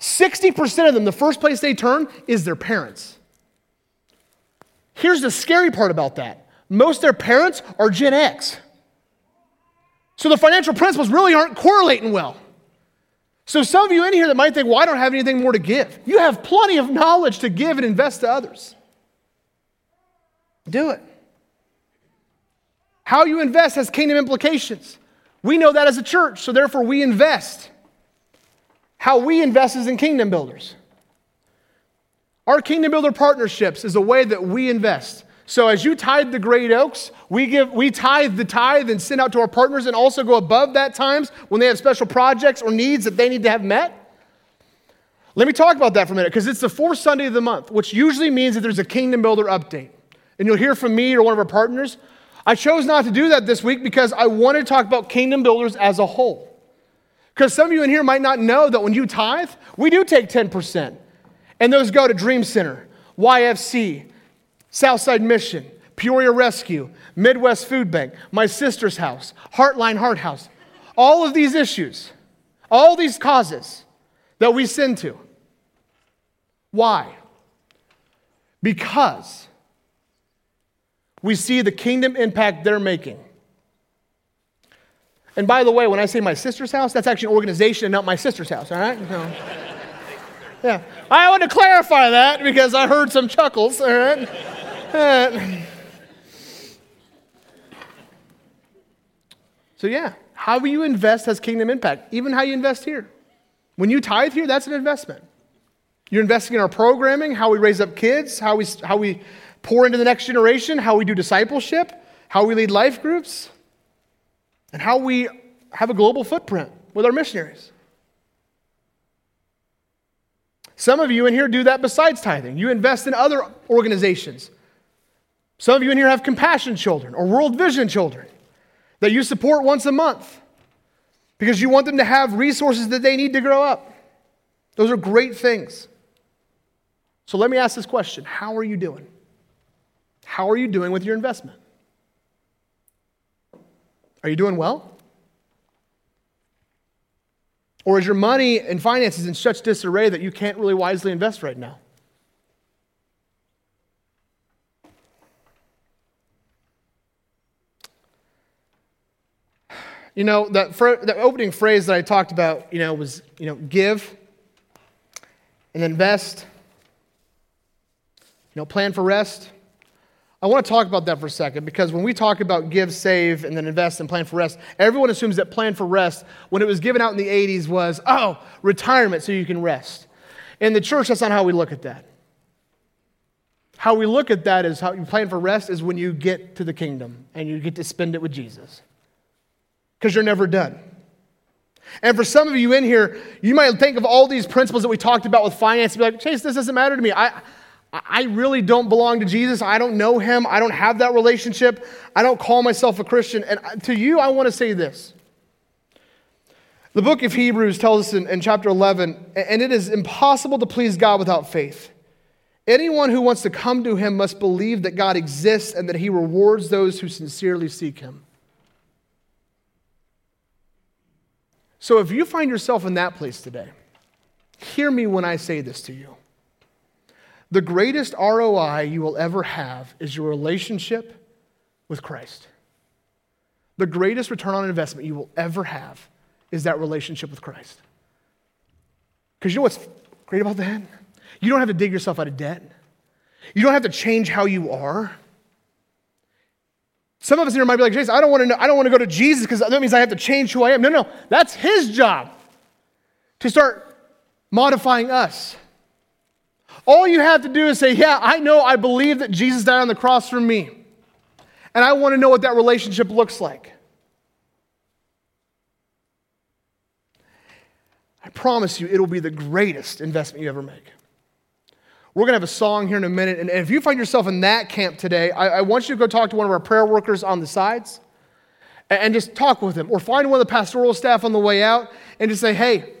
60% 0.00 0.88
of 0.88 0.94
them, 0.94 1.04
the 1.04 1.12
first 1.12 1.40
place 1.40 1.60
they 1.60 1.74
turn 1.74 2.08
is 2.26 2.44
their 2.44 2.56
parents. 2.56 3.18
Here's 4.94 5.20
the 5.20 5.30
scary 5.30 5.70
part 5.70 5.90
about 5.90 6.16
that 6.16 6.46
most 6.68 7.02
their 7.02 7.12
parents 7.12 7.62
are 7.78 7.90
Gen 7.90 8.14
X. 8.14 8.56
So 10.16 10.28
the 10.28 10.36
financial 10.36 10.74
principles 10.74 11.08
really 11.08 11.34
aren't 11.34 11.56
correlating 11.56 12.12
well. 12.12 12.36
So, 13.46 13.62
some 13.62 13.84
of 13.84 13.92
you 13.92 14.06
in 14.06 14.14
here 14.14 14.26
that 14.26 14.36
might 14.36 14.54
think, 14.54 14.68
well, 14.68 14.78
I 14.78 14.86
don't 14.86 14.96
have 14.96 15.12
anything 15.12 15.42
more 15.42 15.52
to 15.52 15.58
give. 15.58 15.98
You 16.06 16.18
have 16.18 16.42
plenty 16.42 16.78
of 16.78 16.88
knowledge 16.88 17.40
to 17.40 17.50
give 17.50 17.76
and 17.76 17.84
invest 17.84 18.20
to 18.20 18.30
others. 18.30 18.74
Do 20.68 20.90
it. 20.90 21.00
How 23.02 23.26
you 23.26 23.42
invest 23.42 23.76
has 23.76 23.90
kingdom 23.90 24.16
implications. 24.16 24.96
We 25.42 25.58
know 25.58 25.72
that 25.72 25.86
as 25.86 25.98
a 25.98 26.02
church, 26.02 26.40
so 26.40 26.52
therefore 26.52 26.84
we 26.84 27.02
invest. 27.02 27.68
How 29.04 29.18
we 29.18 29.42
invest 29.42 29.76
is 29.76 29.86
in 29.86 29.98
kingdom 29.98 30.30
builders. 30.30 30.76
Our 32.46 32.62
kingdom 32.62 32.90
builder 32.90 33.12
partnerships 33.12 33.84
is 33.84 33.96
a 33.96 34.00
way 34.00 34.24
that 34.24 34.42
we 34.42 34.70
invest. 34.70 35.26
So 35.44 35.68
as 35.68 35.84
you 35.84 35.94
tithe 35.94 36.32
the 36.32 36.38
Great 36.38 36.72
Oaks, 36.72 37.10
we 37.28 37.46
give 37.46 37.70
we 37.70 37.90
tithe 37.90 38.38
the 38.38 38.46
tithe 38.46 38.88
and 38.88 39.02
send 39.02 39.20
out 39.20 39.30
to 39.32 39.40
our 39.40 39.46
partners 39.46 39.84
and 39.84 39.94
also 39.94 40.24
go 40.24 40.36
above 40.36 40.72
that 40.72 40.94
times 40.94 41.28
when 41.50 41.60
they 41.60 41.66
have 41.66 41.76
special 41.76 42.06
projects 42.06 42.62
or 42.62 42.70
needs 42.70 43.04
that 43.04 43.18
they 43.18 43.28
need 43.28 43.42
to 43.42 43.50
have 43.50 43.62
met. 43.62 43.92
Let 45.34 45.46
me 45.46 45.52
talk 45.52 45.76
about 45.76 45.92
that 45.92 46.06
for 46.06 46.14
a 46.14 46.16
minute 46.16 46.32
because 46.32 46.46
it's 46.46 46.60
the 46.60 46.70
fourth 46.70 46.96
Sunday 46.96 47.26
of 47.26 47.34
the 47.34 47.42
month, 47.42 47.70
which 47.70 47.92
usually 47.92 48.30
means 48.30 48.54
that 48.54 48.62
there's 48.62 48.78
a 48.78 48.86
kingdom 48.86 49.20
builder 49.20 49.44
update. 49.44 49.90
And 50.38 50.48
you'll 50.48 50.56
hear 50.56 50.74
from 50.74 50.94
me 50.94 51.14
or 51.14 51.22
one 51.22 51.34
of 51.34 51.38
our 51.38 51.44
partners. 51.44 51.98
I 52.46 52.54
chose 52.54 52.86
not 52.86 53.04
to 53.04 53.10
do 53.10 53.28
that 53.28 53.44
this 53.44 53.62
week 53.62 53.82
because 53.82 54.14
I 54.14 54.28
want 54.28 54.56
to 54.56 54.64
talk 54.64 54.86
about 54.86 55.10
kingdom 55.10 55.42
builders 55.42 55.76
as 55.76 55.98
a 55.98 56.06
whole. 56.06 56.43
Because 57.34 57.52
some 57.52 57.66
of 57.66 57.72
you 57.72 57.82
in 57.82 57.90
here 57.90 58.04
might 58.04 58.22
not 58.22 58.38
know 58.38 58.70
that 58.70 58.80
when 58.80 58.94
you 58.94 59.06
tithe, 59.06 59.50
we 59.76 59.90
do 59.90 60.04
take 60.04 60.28
10%. 60.28 60.96
And 61.58 61.72
those 61.72 61.90
go 61.90 62.06
to 62.06 62.14
Dream 62.14 62.44
Center, 62.44 62.86
YFC, 63.18 64.08
Southside 64.70 65.20
Mission, 65.20 65.68
Peoria 65.96 66.30
Rescue, 66.30 66.90
Midwest 67.16 67.66
Food 67.66 67.90
Bank, 67.90 68.14
My 68.30 68.46
Sister's 68.46 68.96
House, 68.98 69.34
Heartline 69.54 69.96
Heart 69.96 70.18
House. 70.18 70.48
All 70.96 71.26
of 71.26 71.34
these 71.34 71.54
issues, 71.54 72.12
all 72.70 72.94
these 72.94 73.18
causes 73.18 73.84
that 74.38 74.54
we 74.54 74.66
send 74.66 74.98
to. 74.98 75.18
Why? 76.70 77.14
Because 78.62 79.48
we 81.22 81.34
see 81.34 81.62
the 81.62 81.72
kingdom 81.72 82.16
impact 82.16 82.64
they're 82.64 82.78
making. 82.78 83.18
And 85.36 85.46
by 85.48 85.64
the 85.64 85.72
way, 85.72 85.86
when 85.86 85.98
I 85.98 86.06
say 86.06 86.20
my 86.20 86.34
sister's 86.34 86.70
house, 86.70 86.92
that's 86.92 87.06
actually 87.06 87.28
an 87.28 87.34
organization 87.34 87.86
and 87.86 87.92
not 87.92 88.04
my 88.04 88.14
sister's 88.16 88.48
house, 88.48 88.70
all 88.70 88.78
right? 88.78 88.98
So, 89.08 89.32
yeah. 90.62 90.82
I 91.10 91.28
want 91.28 91.42
to 91.42 91.48
clarify 91.48 92.10
that 92.10 92.42
because 92.42 92.72
I 92.72 92.86
heard 92.86 93.10
some 93.10 93.26
chuckles, 93.26 93.80
all 93.80 93.88
right? 93.88 94.28
Uh, 94.94 95.60
so, 99.76 99.88
yeah, 99.88 100.12
how 100.34 100.64
you 100.64 100.84
invest 100.84 101.26
has 101.26 101.40
kingdom 101.40 101.68
impact, 101.68 102.14
even 102.14 102.32
how 102.32 102.42
you 102.42 102.52
invest 102.52 102.84
here. 102.84 103.10
When 103.76 103.90
you 103.90 104.00
tithe 104.00 104.34
here, 104.34 104.46
that's 104.46 104.68
an 104.68 104.72
investment. 104.72 105.24
You're 106.10 106.22
investing 106.22 106.54
in 106.54 106.60
our 106.60 106.68
programming, 106.68 107.34
how 107.34 107.50
we 107.50 107.58
raise 107.58 107.80
up 107.80 107.96
kids, 107.96 108.38
how 108.38 108.54
we, 108.54 108.66
how 108.84 108.96
we 108.96 109.20
pour 109.62 109.84
into 109.84 109.98
the 109.98 110.04
next 110.04 110.26
generation, 110.26 110.78
how 110.78 110.96
we 110.96 111.04
do 111.04 111.14
discipleship, 111.14 111.92
how 112.28 112.44
we 112.44 112.54
lead 112.54 112.70
life 112.70 113.02
groups, 113.02 113.50
and 114.74 114.82
how 114.82 114.98
we 114.98 115.30
have 115.72 115.88
a 115.88 115.94
global 115.94 116.22
footprint 116.22 116.70
with 116.92 117.06
our 117.06 117.12
missionaries. 117.12 117.72
Some 120.76 121.00
of 121.00 121.10
you 121.10 121.24
in 121.26 121.32
here 121.32 121.48
do 121.48 121.62
that 121.62 121.80
besides 121.80 122.20
tithing. 122.20 122.58
You 122.58 122.70
invest 122.70 123.06
in 123.06 123.14
other 123.14 123.46
organizations 123.70 124.50
some 125.58 125.76
of 125.76 125.82
you 125.82 125.90
in 125.90 125.96
here 125.96 126.08
have 126.08 126.22
compassion 126.22 126.76
children 126.76 127.14
or 127.14 127.26
world 127.26 127.56
vision 127.56 127.88
children 127.88 128.26
that 129.00 129.12
you 129.12 129.22
support 129.22 129.64
once 129.64 129.86
a 129.86 129.92
month 129.92 130.40
because 131.38 131.60
you 131.60 131.68
want 131.68 131.86
them 131.86 131.98
to 131.98 132.04
have 132.04 132.34
resources 132.34 132.88
that 132.88 133.02
they 133.02 133.16
need 133.16 133.32
to 133.34 133.40
grow 133.40 133.62
up. 133.62 133.92
Those 134.76 134.90
are 134.90 134.96
great 134.96 135.36
things. 135.36 135.88
So 137.26 137.38
let 137.38 137.50
me 137.50 137.56
ask 137.56 137.76
this 137.76 137.86
question 137.86 138.24
How 138.24 138.56
are 138.56 138.64
you 138.64 138.76
doing? 138.76 139.06
How 140.24 140.50
are 140.50 140.56
you 140.56 140.68
doing 140.68 140.90
with 140.90 141.04
your 141.04 141.14
investment? 141.14 141.58
Are 144.24 144.30
you 144.30 144.36
doing 144.36 144.56
well? 144.56 144.90
Or 147.84 147.98
is 147.98 148.06
your 148.06 148.14
money 148.14 148.58
and 148.58 148.80
finances 148.80 149.26
in 149.26 149.34
such 149.34 149.60
disarray 149.60 150.08
that 150.08 150.22
you 150.22 150.32
can't 150.32 150.56
really 150.56 150.72
wisely 150.72 151.12
invest 151.12 151.42
right 151.42 151.58
now? 151.58 151.78
You 160.14 160.24
know, 160.24 160.48
that, 160.50 160.72
the 160.72 161.16
opening 161.18 161.50
phrase 161.50 161.86
that 161.86 161.94
I 161.94 162.00
talked 162.00 162.32
about, 162.32 162.72
you 162.72 162.78
know, 162.78 162.94
was, 162.94 163.20
you 163.38 163.44
know, 163.44 163.56
give 163.56 164.16
and 165.74 165.82
invest, 165.82 166.46
you 168.20 168.60
know, 168.60 168.64
plan 168.64 168.94
for 168.94 169.02
rest. 169.02 169.50
I 170.44 170.46
want 170.46 170.66
to 170.66 170.68
talk 170.68 170.86
about 170.86 171.06
that 171.06 171.18
for 171.18 171.24
a 171.24 171.30
second 171.30 171.64
because 171.64 171.90
when 171.90 172.02
we 172.02 172.12
talk 172.12 172.40
about 172.40 172.68
give, 172.68 172.92
save, 172.92 173.46
and 173.46 173.56
then 173.56 173.66
invest 173.66 174.00
and 174.00 174.06
plan 174.06 174.26
for 174.26 174.36
rest, 174.36 174.58
everyone 174.78 175.08
assumes 175.08 175.36
that 175.36 175.50
plan 175.50 175.74
for 175.74 175.86
rest, 175.86 176.26
when 176.50 176.60
it 176.60 176.66
was 176.66 176.80
given 176.80 177.00
out 177.00 177.12
in 177.12 177.16
the 177.16 177.26
80s, 177.26 177.66
was, 177.66 177.98
oh, 178.06 178.38
retirement 178.60 179.22
so 179.22 179.32
you 179.32 179.46
can 179.46 179.62
rest. 179.62 180.06
In 180.60 180.74
the 180.74 180.82
church, 180.82 181.08
that's 181.08 181.22
not 181.22 181.30
how 181.30 181.44
we 181.44 181.54
look 181.54 181.72
at 181.72 181.80
that. 181.80 182.04
How 183.78 183.94
we 183.94 184.04
look 184.04 184.30
at 184.30 184.44
that 184.44 184.66
is 184.66 184.80
how 184.80 184.92
you 184.92 185.06
plan 185.06 185.30
for 185.30 185.40
rest 185.40 185.70
is 185.70 185.82
when 185.82 185.96
you 185.96 186.12
get 186.12 186.56
to 186.56 186.64
the 186.64 186.74
kingdom 186.74 187.24
and 187.34 187.48
you 187.48 187.58
get 187.58 187.76
to 187.76 187.84
spend 187.84 188.14
it 188.14 188.20
with 188.20 188.32
Jesus. 188.32 188.82
because 189.98 190.14
you're 190.14 190.22
never 190.22 190.46
done. 190.46 190.78
And 192.02 192.14
for 192.14 192.24
some 192.24 192.48
of 192.48 192.56
you 192.56 192.74
in 192.74 192.84
here, 192.84 193.16
you 193.40 193.54
might 193.54 193.78
think 193.78 193.96
of 193.96 194.04
all 194.04 194.28
these 194.28 194.46
principles 194.46 194.82
that 194.82 194.90
we 194.90 194.98
talked 194.98 195.24
about 195.24 195.42
with 195.42 195.54
finance 195.54 195.94
and 195.94 196.00
be 196.00 196.04
like, 196.04 196.20
Chase, 196.20 196.42
this 196.42 196.54
doesn't 196.54 196.74
matter 196.74 196.96
to 196.96 197.00
me. 197.00 197.12
I, 197.12 197.40
I 197.94 198.24
really 198.24 198.60
don't 198.60 198.88
belong 198.88 199.20
to 199.20 199.26
Jesus. 199.26 199.62
I 199.62 199.78
don't 199.78 199.96
know 199.96 200.18
him. 200.18 200.46
I 200.48 200.58
don't 200.58 200.72
have 200.72 200.98
that 200.98 201.14
relationship. 201.14 201.86
I 202.16 202.22
don't 202.22 202.40
call 202.40 202.64
myself 202.64 202.98
a 202.98 203.04
Christian. 203.04 203.44
And 203.44 203.82
to 203.84 203.94
you, 203.94 204.18
I 204.18 204.28
want 204.28 204.46
to 204.46 204.52
say 204.52 204.72
this. 204.72 205.14
The 206.92 207.02
book 207.02 207.22
of 207.22 207.32
Hebrews 207.32 207.78
tells 207.78 208.08
us 208.08 208.14
in, 208.14 208.26
in 208.26 208.40
chapter 208.40 208.68
11, 208.68 209.32
and 209.36 209.62
it 209.62 209.70
is 209.70 209.88
impossible 209.88 210.58
to 210.58 210.66
please 210.66 210.96
God 210.96 211.20
without 211.20 211.50
faith. 211.50 211.90
Anyone 212.66 213.10
who 213.10 213.20
wants 213.20 213.42
to 213.42 213.50
come 213.50 213.84
to 213.84 213.94
him 213.94 214.16
must 214.16 214.40
believe 214.40 214.82
that 214.82 214.96
God 214.96 215.16
exists 215.16 215.74
and 215.74 215.88
that 215.88 215.96
he 215.96 216.08
rewards 216.08 216.70
those 216.70 216.98
who 217.00 217.08
sincerely 217.08 217.68
seek 217.68 217.98
him. 218.00 218.24
So 221.78 221.98
if 221.98 222.10
you 222.10 222.24
find 222.24 222.50
yourself 222.50 222.86
in 222.86 222.94
that 222.94 223.16
place 223.16 223.40
today, 223.40 223.68
hear 224.58 224.90
me 224.90 225.06
when 225.06 225.24
I 225.24 225.36
say 225.36 225.60
this 225.60 225.82
to 225.82 225.92
you. 225.92 226.16
The 227.54 227.62
greatest 227.62 228.16
ROI 228.18 228.80
you 228.90 229.00
will 229.00 229.16
ever 229.16 229.44
have 229.44 229.94
is 230.00 230.16
your 230.16 230.28
relationship 230.28 231.14
with 231.86 232.02
Christ. 232.02 232.48
The 233.76 233.86
greatest 233.86 234.28
return 234.32 234.56
on 234.56 234.68
investment 234.68 235.06
you 235.06 235.14
will 235.14 235.30
ever 235.36 235.62
have 235.62 236.04
is 236.50 236.64
that 236.64 236.80
relationship 236.80 237.30
with 237.30 237.40
Christ. 237.40 237.80
Because 239.38 239.54
you 239.54 239.58
know 239.58 239.62
what's 239.62 239.78
great 240.26 240.42
about 240.42 240.56
that? 240.56 240.82
You 241.40 241.48
don't 241.48 241.60
have 241.60 241.68
to 241.68 241.74
dig 241.74 241.92
yourself 241.92 242.18
out 242.18 242.26
of 242.26 242.36
debt. 242.36 242.72
You 243.54 243.62
don't 243.62 243.72
have 243.72 243.82
to 243.82 243.88
change 243.88 244.30
how 244.30 244.46
you 244.46 244.72
are. 244.72 245.12
Some 247.20 247.38
of 247.38 247.46
us 247.46 247.54
in 247.54 247.58
here 247.58 247.64
might 247.66 247.76
be 247.76 247.84
like, 247.84 247.92
Jason, 247.92 248.16
I 248.16 248.20
don't 248.20 248.32
want 248.32 248.40
to 248.40 248.48
know, 248.48 248.56
I 248.58 248.66
don't 248.66 248.76
want 248.76 248.86
to 248.86 248.90
go 248.90 248.98
to 248.98 249.06
Jesus 249.06 249.44
because 249.44 249.60
that 249.60 249.80
means 249.80 249.94
I 249.94 250.00
have 250.00 250.08
to 250.08 250.16
change 250.16 250.52
who 250.52 250.64
I 250.64 250.72
am. 250.72 250.82
No, 250.82 250.88
no, 250.88 251.06
that's 251.28 251.54
his 251.54 251.92
job 251.92 252.32
to 253.38 253.48
start 253.48 253.96
modifying 254.50 255.12
us. 255.12 255.54
All 256.86 257.08
you 257.08 257.20
have 257.20 257.42
to 257.42 257.48
do 257.48 257.66
is 257.66 257.78
say, 257.78 257.92
Yeah, 257.92 258.18
I 258.20 258.38
know 258.38 258.62
I 258.62 258.76
believe 258.76 259.20
that 259.20 259.30
Jesus 259.30 259.64
died 259.64 259.80
on 259.80 259.88
the 259.88 259.94
cross 259.94 260.28
for 260.28 260.40
me. 260.40 260.70
And 261.74 261.84
I 261.84 261.92
want 261.94 262.12
to 262.12 262.16
know 262.16 262.28
what 262.28 262.42
that 262.42 262.54
relationship 262.54 263.10
looks 263.10 263.40
like. 263.40 263.72
I 268.24 268.30
promise 268.30 268.80
you, 268.80 268.86
it'll 268.86 269.06
be 269.06 269.20
the 269.20 269.30
greatest 269.30 270.00
investment 270.00 270.42
you 270.42 270.48
ever 270.48 270.62
make. 270.62 270.92
We're 272.14 272.22
going 272.22 272.32
to 272.32 272.36
have 272.36 272.44
a 272.44 272.46
song 272.46 272.86
here 272.86 272.96
in 272.96 273.04
a 273.04 273.08
minute. 273.08 273.40
And 273.40 273.50
if 273.50 273.70
you 273.70 273.80
find 273.80 273.98
yourself 273.98 274.28
in 274.28 274.40
that 274.42 274.68
camp 274.68 274.98
today, 274.98 275.32
I, 275.32 275.58
I 275.58 275.60
want 275.62 275.88
you 275.88 275.96
to 275.96 275.98
go 275.98 276.06
talk 276.06 276.30
to 276.30 276.36
one 276.36 276.46
of 276.46 276.52
our 276.52 276.60
prayer 276.60 276.86
workers 276.86 277.24
on 277.24 277.40
the 277.40 277.46
sides 277.46 278.00
and, 278.88 279.00
and 279.00 279.14
just 279.14 279.34
talk 279.34 279.60
with 279.60 279.74
them. 279.74 279.90
Or 279.90 279.98
find 279.98 280.30
one 280.30 280.40
of 280.40 280.46
the 280.46 280.50
pastoral 280.50 280.94
staff 280.94 281.24
on 281.24 281.32
the 281.32 281.40
way 281.40 281.62
out 281.62 281.90
and 282.20 282.30
just 282.30 282.40
say, 282.40 282.54
hey, 282.54 282.93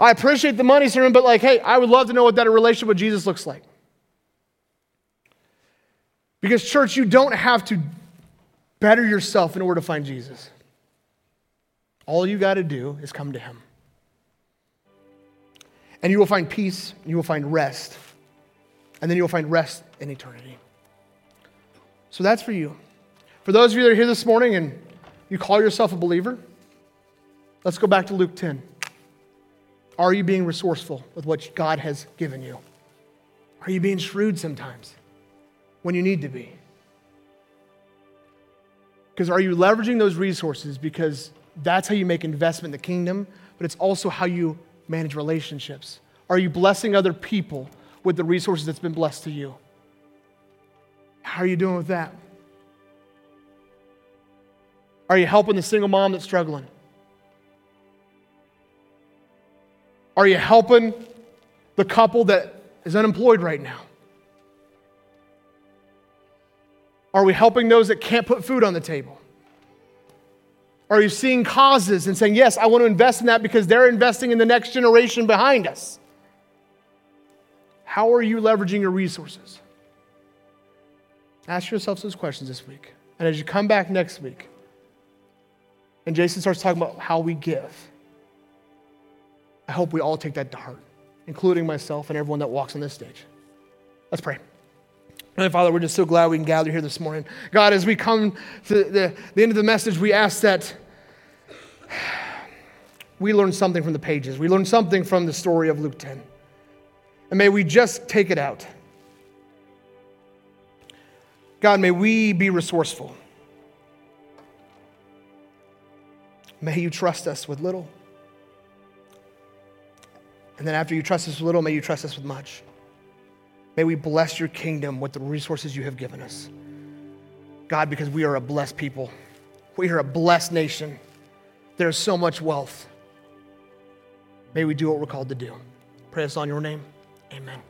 I 0.00 0.10
appreciate 0.10 0.56
the 0.56 0.64
money 0.64 0.88
sermon, 0.88 1.12
but 1.12 1.24
like, 1.24 1.42
hey, 1.42 1.60
I 1.60 1.76
would 1.76 1.90
love 1.90 2.06
to 2.06 2.14
know 2.14 2.24
what 2.24 2.36
that 2.36 2.50
relationship 2.50 2.88
with 2.88 2.96
Jesus 2.96 3.26
looks 3.26 3.46
like. 3.46 3.62
Because, 6.40 6.64
church, 6.68 6.96
you 6.96 7.04
don't 7.04 7.34
have 7.34 7.66
to 7.66 7.78
better 8.80 9.06
yourself 9.06 9.56
in 9.56 9.62
order 9.62 9.78
to 9.78 9.86
find 9.86 10.06
Jesus. 10.06 10.48
All 12.06 12.26
you 12.26 12.38
got 12.38 12.54
to 12.54 12.62
do 12.62 12.98
is 13.02 13.12
come 13.12 13.32
to 13.34 13.38
Him. 13.38 13.58
And 16.02 16.10
you 16.10 16.18
will 16.18 16.24
find 16.24 16.48
peace, 16.48 16.94
you 17.04 17.14
will 17.14 17.22
find 17.22 17.52
rest, 17.52 17.98
and 19.02 19.10
then 19.10 19.18
you 19.18 19.22
will 19.22 19.28
find 19.28 19.50
rest 19.50 19.84
in 20.00 20.10
eternity. 20.10 20.56
So 22.08 22.24
that's 22.24 22.40
for 22.40 22.52
you. 22.52 22.74
For 23.44 23.52
those 23.52 23.72
of 23.72 23.78
you 23.78 23.84
that 23.84 23.90
are 23.90 23.94
here 23.94 24.06
this 24.06 24.24
morning 24.24 24.54
and 24.54 24.80
you 25.28 25.36
call 25.36 25.60
yourself 25.60 25.92
a 25.92 25.96
believer, 25.96 26.38
let's 27.64 27.76
go 27.76 27.86
back 27.86 28.06
to 28.06 28.14
Luke 28.14 28.34
10. 28.34 28.62
Are 30.00 30.14
you 30.14 30.24
being 30.24 30.46
resourceful 30.46 31.04
with 31.14 31.26
what 31.26 31.54
God 31.54 31.78
has 31.78 32.06
given 32.16 32.40
you? 32.40 32.58
Are 33.60 33.70
you 33.70 33.80
being 33.80 33.98
shrewd 33.98 34.38
sometimes 34.38 34.94
when 35.82 35.94
you 35.94 36.00
need 36.00 36.22
to 36.22 36.28
be? 36.30 36.50
Because 39.10 39.28
are 39.28 39.40
you 39.40 39.54
leveraging 39.54 39.98
those 39.98 40.14
resources 40.14 40.78
because 40.78 41.32
that's 41.62 41.86
how 41.86 41.94
you 41.94 42.06
make 42.06 42.24
investment 42.24 42.74
in 42.74 42.80
the 42.80 42.82
kingdom, 42.82 43.26
but 43.58 43.66
it's 43.66 43.76
also 43.76 44.08
how 44.08 44.24
you 44.24 44.58
manage 44.88 45.14
relationships? 45.14 46.00
Are 46.30 46.38
you 46.38 46.48
blessing 46.48 46.96
other 46.96 47.12
people 47.12 47.68
with 48.02 48.16
the 48.16 48.24
resources 48.24 48.64
that's 48.64 48.78
been 48.78 48.94
blessed 48.94 49.24
to 49.24 49.30
you? 49.30 49.54
How 51.20 51.42
are 51.42 51.46
you 51.46 51.56
doing 51.56 51.76
with 51.76 51.88
that? 51.88 52.14
Are 55.10 55.18
you 55.18 55.26
helping 55.26 55.56
the 55.56 55.62
single 55.62 55.88
mom 55.88 56.12
that's 56.12 56.24
struggling? 56.24 56.66
Are 60.20 60.28
you 60.28 60.36
helping 60.36 60.92
the 61.76 61.84
couple 61.86 62.26
that 62.26 62.54
is 62.84 62.94
unemployed 62.94 63.40
right 63.40 63.58
now? 63.58 63.80
Are 67.14 67.24
we 67.24 67.32
helping 67.32 67.70
those 67.70 67.88
that 67.88 68.02
can't 68.02 68.26
put 68.26 68.44
food 68.44 68.62
on 68.62 68.74
the 68.74 68.82
table? 68.82 69.18
Are 70.90 71.00
you 71.00 71.08
seeing 71.08 71.42
causes 71.42 72.06
and 72.06 72.18
saying, 72.18 72.34
Yes, 72.34 72.58
I 72.58 72.66
want 72.66 72.82
to 72.82 72.86
invest 72.86 73.22
in 73.22 73.28
that 73.28 73.40
because 73.40 73.66
they're 73.66 73.88
investing 73.88 74.30
in 74.30 74.36
the 74.36 74.44
next 74.44 74.74
generation 74.74 75.26
behind 75.26 75.66
us? 75.66 75.98
How 77.84 78.12
are 78.12 78.20
you 78.20 78.42
leveraging 78.42 78.82
your 78.82 78.90
resources? 78.90 79.58
Ask 81.48 81.70
yourselves 81.70 82.02
those 82.02 82.14
questions 82.14 82.46
this 82.46 82.68
week. 82.68 82.92
And 83.18 83.26
as 83.26 83.38
you 83.38 83.44
come 83.44 83.68
back 83.68 83.88
next 83.88 84.20
week, 84.20 84.50
and 86.04 86.14
Jason 86.14 86.42
starts 86.42 86.60
talking 86.60 86.82
about 86.82 86.98
how 86.98 87.20
we 87.20 87.32
give, 87.32 87.74
I 89.70 89.72
hope 89.72 89.92
we 89.92 90.00
all 90.00 90.16
take 90.16 90.34
that 90.34 90.50
to 90.50 90.56
heart, 90.56 90.80
including 91.28 91.64
myself 91.64 92.10
and 92.10 92.16
everyone 92.16 92.40
that 92.40 92.48
walks 92.48 92.74
on 92.74 92.80
this 92.80 92.92
stage. 92.92 93.24
Let's 94.10 94.20
pray. 94.20 94.38
And 95.36 95.52
Father, 95.52 95.70
we're 95.70 95.78
just 95.78 95.94
so 95.94 96.04
glad 96.04 96.26
we 96.26 96.38
can 96.38 96.44
gather 96.44 96.72
here 96.72 96.80
this 96.80 96.98
morning. 96.98 97.24
God, 97.52 97.72
as 97.72 97.86
we 97.86 97.94
come 97.94 98.36
to 98.66 98.82
the, 98.82 99.14
the 99.36 99.42
end 99.44 99.52
of 99.52 99.54
the 99.54 99.62
message, 99.62 99.96
we 99.96 100.12
ask 100.12 100.40
that 100.40 100.74
we 103.20 103.32
learn 103.32 103.52
something 103.52 103.84
from 103.84 103.92
the 103.92 104.00
pages. 104.00 104.40
We 104.40 104.48
learn 104.48 104.64
something 104.64 105.04
from 105.04 105.24
the 105.24 105.32
story 105.32 105.68
of 105.68 105.78
Luke 105.78 106.00
10. 106.00 106.20
And 107.30 107.38
may 107.38 107.48
we 107.48 107.62
just 107.62 108.08
take 108.08 108.30
it 108.30 108.38
out. 108.38 108.66
God, 111.60 111.78
may 111.78 111.92
we 111.92 112.32
be 112.32 112.50
resourceful. 112.50 113.14
May 116.60 116.80
you 116.80 116.90
trust 116.90 117.28
us 117.28 117.46
with 117.46 117.60
little. 117.60 117.88
And 120.60 120.68
then 120.68 120.74
after 120.74 120.94
you 120.94 121.02
trust 121.02 121.26
us 121.26 121.36
with 121.36 121.46
little, 121.46 121.62
may 121.62 121.72
you 121.72 121.80
trust 121.80 122.04
us 122.04 122.16
with 122.16 122.24
much. 122.26 122.62
May 123.76 123.84
we 123.84 123.94
bless 123.94 124.38
your 124.38 124.50
kingdom 124.50 125.00
with 125.00 125.14
the 125.14 125.18
resources 125.18 125.74
you 125.74 125.84
have 125.84 125.96
given 125.96 126.20
us. 126.20 126.50
God, 127.66 127.88
because 127.88 128.10
we 128.10 128.24
are 128.24 128.34
a 128.34 128.42
blessed 128.42 128.76
people, 128.76 129.10
we 129.78 129.88
are 129.88 130.00
a 130.00 130.04
blessed 130.04 130.52
nation. 130.52 130.98
There's 131.78 131.96
so 131.96 132.18
much 132.18 132.42
wealth. 132.42 132.86
May 134.52 134.66
we 134.66 134.74
do 134.74 134.90
what 134.90 135.00
we're 135.00 135.06
called 135.06 135.30
to 135.30 135.34
do. 135.34 135.54
Pray 136.10 136.24
us 136.24 136.36
on 136.36 136.46
your 136.46 136.60
name. 136.60 136.82
Amen. 137.32 137.62